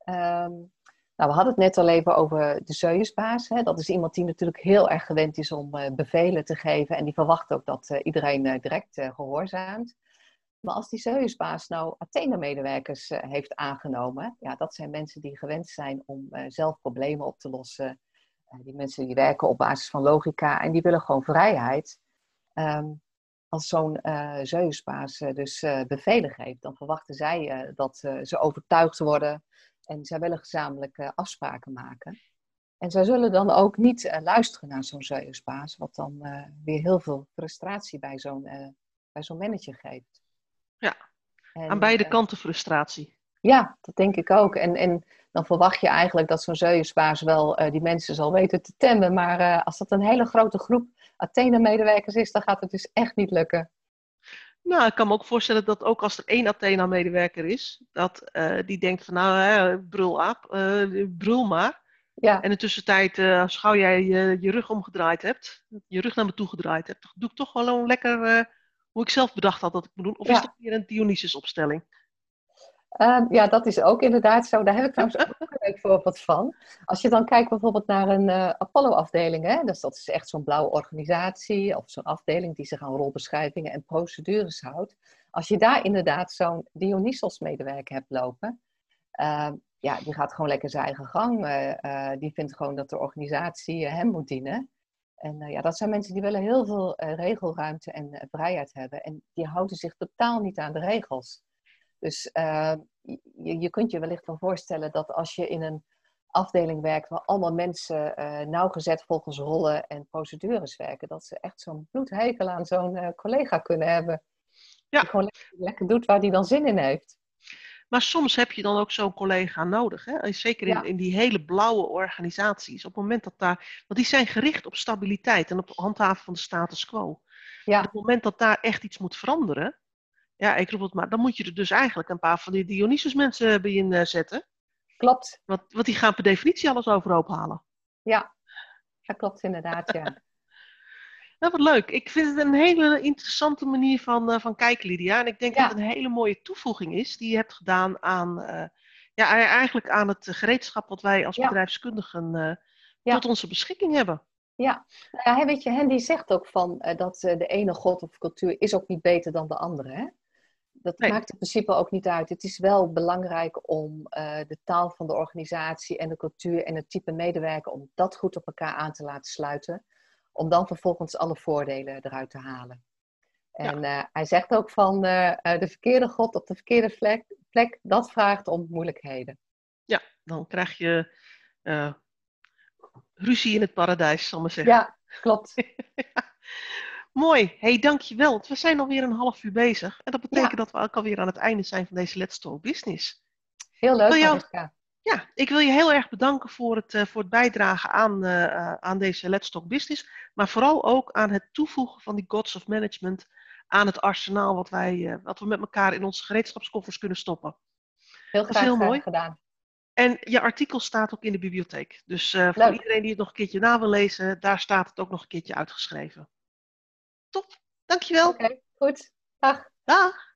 Um, 0.04 0.72
nou, 1.16 1.30
we 1.30 1.32
hadden 1.32 1.46
het 1.46 1.56
net 1.56 1.78
al 1.78 1.88
even 1.88 2.16
over 2.16 2.64
de 2.64 2.74
zeusbaas. 2.74 3.48
Dat 3.48 3.78
is 3.78 3.88
iemand 3.88 4.14
die 4.14 4.24
natuurlijk 4.24 4.62
heel 4.62 4.90
erg 4.90 5.06
gewend 5.06 5.38
is 5.38 5.52
om 5.52 5.70
bevelen 5.94 6.44
te 6.44 6.56
geven 6.56 6.96
en 6.96 7.04
die 7.04 7.14
verwacht 7.14 7.52
ook 7.52 7.64
dat 7.66 7.90
iedereen 8.02 8.42
direct 8.42 9.00
gehoorzaamt. 9.14 9.96
Maar 10.62 10.74
als 10.74 10.88
die 10.88 11.00
Zeusbaas 11.00 11.68
nou 11.68 11.94
Athene-medewerkers 11.98 13.10
uh, 13.10 13.18
heeft 13.22 13.54
aangenomen, 13.54 14.36
ja, 14.40 14.54
dat 14.54 14.74
zijn 14.74 14.90
mensen 14.90 15.20
die 15.20 15.38
gewend 15.38 15.68
zijn 15.68 16.02
om 16.06 16.26
uh, 16.30 16.44
zelf 16.48 16.80
problemen 16.80 17.26
op 17.26 17.38
te 17.38 17.48
lossen. 17.48 18.00
Uh, 18.48 18.60
die 18.64 18.74
mensen 18.74 19.06
die 19.06 19.14
werken 19.14 19.48
op 19.48 19.58
basis 19.58 19.90
van 19.90 20.02
logica 20.02 20.60
en 20.60 20.72
die 20.72 20.82
willen 20.82 21.00
gewoon 21.00 21.22
vrijheid. 21.22 22.00
Um, 22.54 23.02
als 23.48 23.66
zo'n 23.66 24.00
Zeusbaas 24.42 25.18
dus 25.18 25.60
bevelen 25.86 26.30
geeft, 26.30 26.62
dan 26.62 26.76
verwachten 26.76 27.14
zij 27.14 27.72
dat 27.74 27.96
ze 28.22 28.38
overtuigd 28.38 28.98
worden 28.98 29.44
en 29.84 30.04
zij 30.04 30.18
willen 30.18 30.38
gezamenlijk 30.38 31.12
afspraken 31.14 31.72
maken. 31.72 32.20
En 32.78 32.90
zij 32.90 33.04
zullen 33.04 33.32
dan 33.32 33.50
ook 33.50 33.76
niet 33.76 34.18
luisteren 34.22 34.68
naar 34.68 34.84
zo'n 34.84 35.02
Zeusbaas, 35.02 35.76
wat 35.76 35.94
dan 35.94 36.18
weer 36.64 36.80
heel 36.80 37.00
veel 37.00 37.26
frustratie 37.34 37.98
bij 37.98 38.18
zo'n 38.18 38.42
bij 39.12 39.22
zo'n 39.22 39.38
manager 39.38 39.74
geeft. 39.74 40.22
Ja, 40.82 40.96
en, 41.52 41.70
aan 41.70 41.78
beide 41.78 42.04
eh, 42.04 42.10
kanten 42.10 42.36
frustratie. 42.36 43.16
Ja, 43.40 43.78
dat 43.80 43.96
denk 43.96 44.16
ik 44.16 44.30
ook. 44.30 44.56
En, 44.56 44.74
en 44.76 45.04
dan 45.32 45.46
verwacht 45.46 45.80
je 45.80 45.88
eigenlijk 45.88 46.28
dat 46.28 46.42
zo'n 46.42 46.54
zeusbaas 46.54 47.20
wel 47.20 47.60
uh, 47.60 47.70
die 47.70 47.80
mensen 47.80 48.14
zal 48.14 48.32
weten 48.32 48.62
te 48.62 48.72
temmen. 48.76 49.14
Maar 49.14 49.40
uh, 49.40 49.62
als 49.62 49.78
dat 49.78 49.90
een 49.90 50.02
hele 50.02 50.24
grote 50.26 50.58
groep 50.58 50.86
Athene-medewerkers 51.16 52.14
is, 52.14 52.32
dan 52.32 52.42
gaat 52.42 52.60
het 52.60 52.70
dus 52.70 52.90
echt 52.92 53.16
niet 53.16 53.30
lukken. 53.30 53.70
Nou, 54.62 54.86
ik 54.86 54.94
kan 54.94 55.06
me 55.06 55.12
ook 55.12 55.24
voorstellen 55.24 55.64
dat 55.64 55.82
ook 55.82 56.02
als 56.02 56.18
er 56.18 56.24
één 56.24 56.48
Athena-medewerker 56.48 57.44
is, 57.44 57.82
dat 57.92 58.30
die 58.66 58.78
denkt 58.78 59.04
van 59.04 59.14
nou, 59.14 59.38
hè, 59.38 59.78
brul 59.78 60.22
aap, 60.22 60.46
brul 61.18 61.44
maar. 61.44 61.80
Ja. 62.14 62.36
En 62.36 62.42
in 62.42 62.50
de 62.50 62.56
tussentijd, 62.56 63.18
als 63.18 63.56
gauw 63.56 63.76
jij 63.76 64.04
je, 64.04 64.38
je, 64.40 64.50
rug 64.50 64.70
omgedraaid 64.70 65.22
hebt, 65.22 65.64
je 65.86 66.00
rug 66.00 66.14
naar 66.14 66.24
me 66.24 66.34
toe 66.34 66.48
gedraaid 66.48 66.86
hebt, 66.86 67.12
doe 67.14 67.30
ik 67.30 67.36
toch 67.36 67.54
een 67.54 67.86
lekker 67.86 68.48
hoe 68.92 69.02
ik 69.02 69.10
zelf 69.10 69.34
bedacht 69.34 69.60
had 69.60 69.72
dat 69.72 69.84
ik 69.84 69.90
moet 69.94 70.04
doen. 70.04 70.18
Of 70.18 70.28
is 70.28 70.40
dat 70.40 70.54
weer 70.58 70.72
een 70.72 70.86
Dionysus-opstelling? 70.86 71.84
Ehm, 72.88 73.34
ja, 73.34 73.46
dat 73.46 73.66
is 73.66 73.80
ook 73.80 74.02
inderdaad 74.02 74.46
zo. 74.46 74.62
Daar 74.62 74.74
heb 74.74 74.84
ik 74.84 74.92
trouwens 74.92 75.18
ook 75.18 75.36
een 75.38 75.58
leuk 75.60 75.80
voorbeeld 75.80 76.20
van. 76.20 76.54
Als 76.84 77.00
je 77.00 77.08
dan 77.08 77.24
kijkt 77.24 77.48
bijvoorbeeld 77.48 77.86
naar 77.86 78.08
een 78.08 78.28
uh, 78.28 78.48
Apollo-afdeling, 78.48 79.62
dus 79.64 79.80
dat 79.80 79.96
is 79.96 80.08
echt 80.08 80.28
zo'n 80.28 80.44
blauwe 80.44 80.70
organisatie 80.70 81.76
of 81.76 81.90
zo'n 81.90 82.02
afdeling 82.02 82.56
die 82.56 82.66
zich 82.66 82.82
aan 82.82 82.96
rolbeschrijvingen 82.96 83.72
en 83.72 83.84
procedures 83.84 84.60
houdt. 84.60 84.96
Als 85.30 85.48
je 85.48 85.58
daar 85.58 85.84
inderdaad 85.84 86.32
zo'n 86.32 86.66
Dionysos-medewerker 86.72 87.94
hebt 87.94 88.10
lopen, 88.10 88.60
uh, 89.20 89.50
ja, 89.80 89.98
die 89.98 90.14
gaat 90.14 90.32
gewoon 90.32 90.50
lekker 90.50 90.70
zijn 90.70 90.84
eigen 90.84 91.06
gang. 91.06 91.46
Uh, 91.46 92.10
die 92.18 92.32
vindt 92.32 92.56
gewoon 92.56 92.74
dat 92.74 92.90
de 92.90 92.98
organisatie 92.98 93.88
hem 93.88 94.06
moet 94.10 94.28
dienen. 94.28 94.70
En 95.22 95.50
ja, 95.50 95.60
dat 95.60 95.76
zijn 95.76 95.90
mensen 95.90 96.12
die 96.12 96.22
willen 96.22 96.42
heel 96.42 96.66
veel 96.66 96.94
regelruimte 96.96 97.92
en 97.92 98.28
vrijheid 98.30 98.70
hebben. 98.72 99.00
En 99.00 99.22
die 99.32 99.46
houden 99.46 99.76
zich 99.76 99.94
totaal 99.96 100.40
niet 100.40 100.58
aan 100.58 100.72
de 100.72 100.78
regels. 100.78 101.42
Dus 101.98 102.30
uh, 102.32 102.74
je, 103.42 103.60
je 103.60 103.70
kunt 103.70 103.90
je 103.90 103.98
wellicht 103.98 104.26
wel 104.26 104.38
voorstellen 104.38 104.92
dat 104.92 105.12
als 105.12 105.34
je 105.34 105.48
in 105.48 105.62
een 105.62 105.84
afdeling 106.26 106.80
werkt 106.80 107.08
waar 107.08 107.24
allemaal 107.24 107.52
mensen 107.52 108.14
uh, 108.16 108.40
nauwgezet 108.40 109.02
volgens 109.02 109.38
rollen 109.38 109.86
en 109.86 110.06
procedures 110.10 110.76
werken, 110.76 111.08
dat 111.08 111.24
ze 111.24 111.38
echt 111.40 111.60
zo'n 111.60 111.88
bloedhekel 111.90 112.48
aan 112.48 112.66
zo'n 112.66 112.96
uh, 112.96 113.08
collega 113.16 113.58
kunnen 113.58 113.88
hebben. 113.88 114.22
Ja. 114.88 115.00
Die 115.00 115.08
gewoon 115.08 115.24
lekker, 115.24 115.58
lekker, 115.58 115.86
doet 115.86 116.04
waar 116.04 116.20
die 116.20 116.30
dan 116.30 116.44
zin 116.44 116.66
in 116.66 116.78
heeft. 116.78 117.18
Maar 117.92 118.02
soms 118.02 118.36
heb 118.36 118.52
je 118.52 118.62
dan 118.62 118.76
ook 118.76 118.90
zo'n 118.90 119.14
collega 119.14 119.64
nodig. 119.64 120.04
Hè? 120.04 120.32
Zeker 120.32 120.66
in, 120.66 120.84
in 120.84 120.96
die 120.96 121.14
hele 121.14 121.44
blauwe 121.44 121.86
organisaties. 121.86 122.84
Op 122.84 122.94
het 122.94 123.02
moment 123.02 123.24
dat 123.24 123.34
daar. 123.36 123.84
Want 123.86 124.00
die 124.00 124.08
zijn 124.08 124.26
gericht 124.26 124.66
op 124.66 124.76
stabiliteit 124.76 125.50
en 125.50 125.58
op 125.58 125.70
handhaven 125.74 126.24
van 126.24 126.34
de 126.34 126.38
status 126.38 126.84
quo. 126.84 127.22
Ja. 127.64 127.78
op 127.78 127.84
het 127.84 127.92
moment 127.92 128.22
dat 128.22 128.38
daar 128.38 128.58
echt 128.60 128.84
iets 128.84 128.98
moet 128.98 129.16
veranderen, 129.16 129.78
ja, 130.36 130.56
ik 130.56 130.70
roep 130.70 130.80
het 130.80 130.94
maar. 130.94 131.08
Dan 131.08 131.20
moet 131.20 131.36
je 131.36 131.44
er 131.44 131.54
dus 131.54 131.70
eigenlijk 131.70 132.08
een 132.08 132.18
paar 132.18 132.38
van 132.38 132.52
die 132.52 132.64
Dionysus 132.64 133.14
mensen 133.14 133.62
bij 133.62 133.72
in 133.72 134.06
zetten. 134.06 134.46
Klopt. 134.96 135.42
Want, 135.44 135.62
want 135.68 135.86
die 135.86 135.94
gaan 135.94 136.14
per 136.14 136.22
definitie 136.22 136.70
alles 136.70 136.86
overhoop 136.86 137.28
halen. 137.28 137.62
Ja, 138.02 138.34
dat 139.02 139.16
klopt 139.16 139.42
inderdaad, 139.42 139.92
ja. 139.92 140.22
Nou, 141.42 141.54
wat 141.56 141.74
leuk. 141.74 141.90
Ik 141.90 142.10
vind 142.10 142.28
het 142.28 142.46
een 142.46 142.54
hele 142.54 143.00
interessante 143.00 143.66
manier 143.66 144.00
van, 144.00 144.30
uh, 144.30 144.38
van 144.38 144.54
kijken, 144.54 144.88
Lydia. 144.88 145.20
En 145.20 145.26
ik 145.26 145.38
denk 145.38 145.56
dat 145.56 145.68
het 145.68 145.78
een 145.78 145.84
hele 145.84 146.08
mooie 146.08 146.42
toevoeging 146.42 146.94
is 146.94 147.16
die 147.16 147.30
je 147.30 147.36
hebt 147.36 147.52
gedaan 147.52 148.02
aan, 148.02 148.40
uh, 148.40 148.64
ja, 149.14 149.46
eigenlijk 149.46 149.90
aan 149.90 150.08
het 150.08 150.28
gereedschap 150.30 150.88
wat 150.88 151.00
wij 151.00 151.26
als 151.26 151.36
bedrijfskundigen 151.36 152.58
uh, 153.02 153.14
tot 153.14 153.24
onze 153.24 153.48
beschikking 153.48 153.94
hebben. 153.94 154.22
Ja, 154.54 154.86
nou 155.24 155.38
ja, 155.38 155.44
weet 155.44 155.62
je, 155.62 155.70
Hendy 155.70 155.98
zegt 155.98 156.30
ook 156.30 156.46
van 156.46 156.78
dat 156.96 157.20
de 157.20 157.46
ene 157.46 157.74
god 157.74 158.02
of 158.02 158.18
cultuur 158.18 158.60
is 158.60 158.74
ook 158.74 158.88
niet 158.88 159.02
beter 159.02 159.32
dan 159.32 159.48
de 159.48 159.56
andere. 159.56 159.92
Hè? 159.92 160.06
dat 160.72 160.98
maakt 160.98 161.30
in 161.30 161.38
principe 161.38 161.72
ook 161.72 161.90
niet 161.90 162.08
uit. 162.08 162.28
Het 162.28 162.42
is 162.44 162.58
wel 162.58 162.92
belangrijk 162.92 163.70
om 163.70 164.02
de 164.46 164.58
taal 164.64 164.90
van 164.90 165.06
de 165.06 165.14
organisatie 165.14 165.98
en 165.98 166.08
de 166.08 166.16
cultuur 166.16 166.64
en 166.64 166.74
het 166.74 166.90
type 166.90 167.12
medewerker, 167.12 167.72
om 167.72 167.90
dat 167.94 168.16
goed 168.16 168.36
op 168.36 168.46
elkaar 168.46 168.74
aan 168.74 168.92
te 168.92 169.04
laten 169.04 169.32
sluiten. 169.32 169.84
Om 170.32 170.48
dan 170.48 170.66
vervolgens 170.66 171.16
alle 171.16 171.36
voordelen 171.36 172.04
eruit 172.04 172.30
te 172.30 172.38
halen. 172.38 172.84
En 173.52 173.80
ja. 173.80 173.98
uh, 173.98 174.04
hij 174.12 174.24
zegt 174.24 174.50
ook 174.50 174.70
van 174.70 174.94
uh, 174.94 175.36
de 175.42 175.68
verkeerde 175.68 176.08
god 176.08 176.34
op 176.34 176.46
de 176.46 176.54
verkeerde 176.54 176.96
plek, 176.98 177.24
plek, 177.50 177.78
dat 177.82 178.10
vraagt 178.10 178.48
om 178.48 178.66
moeilijkheden. 178.70 179.38
Ja, 179.84 180.02
dan 180.24 180.46
krijg 180.46 180.78
je 180.78 181.10
ruzie 183.14 183.54
in 183.54 183.60
het 183.60 183.74
paradijs, 183.74 184.28
zal 184.28 184.38
ik 184.38 184.44
maar 184.44 184.54
zeggen. 184.54 184.74
Ja, 184.74 184.96
klopt. 185.20 185.52
ja. 186.14 186.30
Mooi. 187.12 187.56
hey, 187.58 187.78
dankjewel. 187.78 188.44
We 188.48 188.54
zijn 188.54 188.80
alweer 188.80 189.02
een 189.02 189.12
half 189.12 189.42
uur 189.42 189.52
bezig. 189.52 190.00
En 190.04 190.12
dat 190.12 190.20
betekent 190.20 190.56
dat 190.56 190.70
we 190.70 190.78
ook 190.78 190.96
alweer 190.96 191.18
aan 191.18 191.26
het 191.26 191.36
einde 191.36 191.62
zijn 191.62 191.86
van 191.86 191.96
deze 191.96 192.18
Let's 192.18 192.38
Talk 192.38 192.62
Business. 192.62 193.24
Heel 193.72 193.96
leuk, 193.96 194.12
jou, 194.14 194.40
Ja, 195.02 195.30
ik 195.34 195.48
wil 195.48 195.58
je 195.58 195.72
heel 195.72 195.92
erg 195.92 196.08
bedanken 196.08 196.48
voor 196.48 196.76
het, 196.76 196.94
uh, 196.94 197.04
voor 197.04 197.20
het 197.20 197.30
bijdragen 197.30 197.90
aan, 197.90 198.24
uh, 198.24 198.74
aan 198.74 198.98
deze 198.98 199.28
Let's 199.28 199.50
Talk 199.50 199.68
Business. 199.68 200.08
Maar 200.34 200.48
vooral 200.48 200.84
ook 200.84 201.12
aan 201.12 201.30
het 201.30 201.48
toevoegen 201.52 202.00
van 202.00 202.16
die 202.16 202.24
Gods 202.28 202.56
of 202.56 202.66
Management 202.66 203.26
aan 203.66 203.86
het 203.86 204.00
arsenaal 204.00 204.54
wat, 204.54 204.68
wij, 204.68 204.96
uh, 204.96 205.16
wat 205.22 205.38
we 205.38 205.46
met 205.46 205.60
elkaar 205.60 205.94
in 205.94 206.04
onze 206.04 206.24
gereedschapskoffers 206.24 206.98
kunnen 206.98 207.16
stoppen. 207.16 207.56
Heel 208.30 208.44
graag 208.44 208.62
heel 208.62 208.76
mooi. 208.76 209.00
gedaan. 209.00 209.40
En 209.92 210.16
je 210.20 210.40
artikel 210.40 210.80
staat 210.80 211.14
ook 211.14 211.22
in 211.22 211.32
de 211.32 211.38
bibliotheek. 211.38 212.02
Dus 212.04 212.30
voor 212.30 212.72
iedereen 212.72 213.00
die 213.00 213.10
het 213.10 213.18
nog 213.18 213.28
een 213.28 213.34
keertje 213.34 213.60
na 213.60 213.78
wil 213.78 213.88
lezen, 213.88 214.40
daar 214.40 214.60
staat 214.60 214.88
het 214.88 214.98
ook 214.98 215.10
nog 215.10 215.22
een 215.22 215.28
keertje 215.28 215.54
uitgeschreven. 215.54 216.28
Top, 217.30 217.46
dankjewel. 217.84 218.28
Oké, 218.28 218.44
okay, 218.44 218.62
goed. 218.74 219.12
Dag. 219.38 219.68
Dag. 219.84 220.31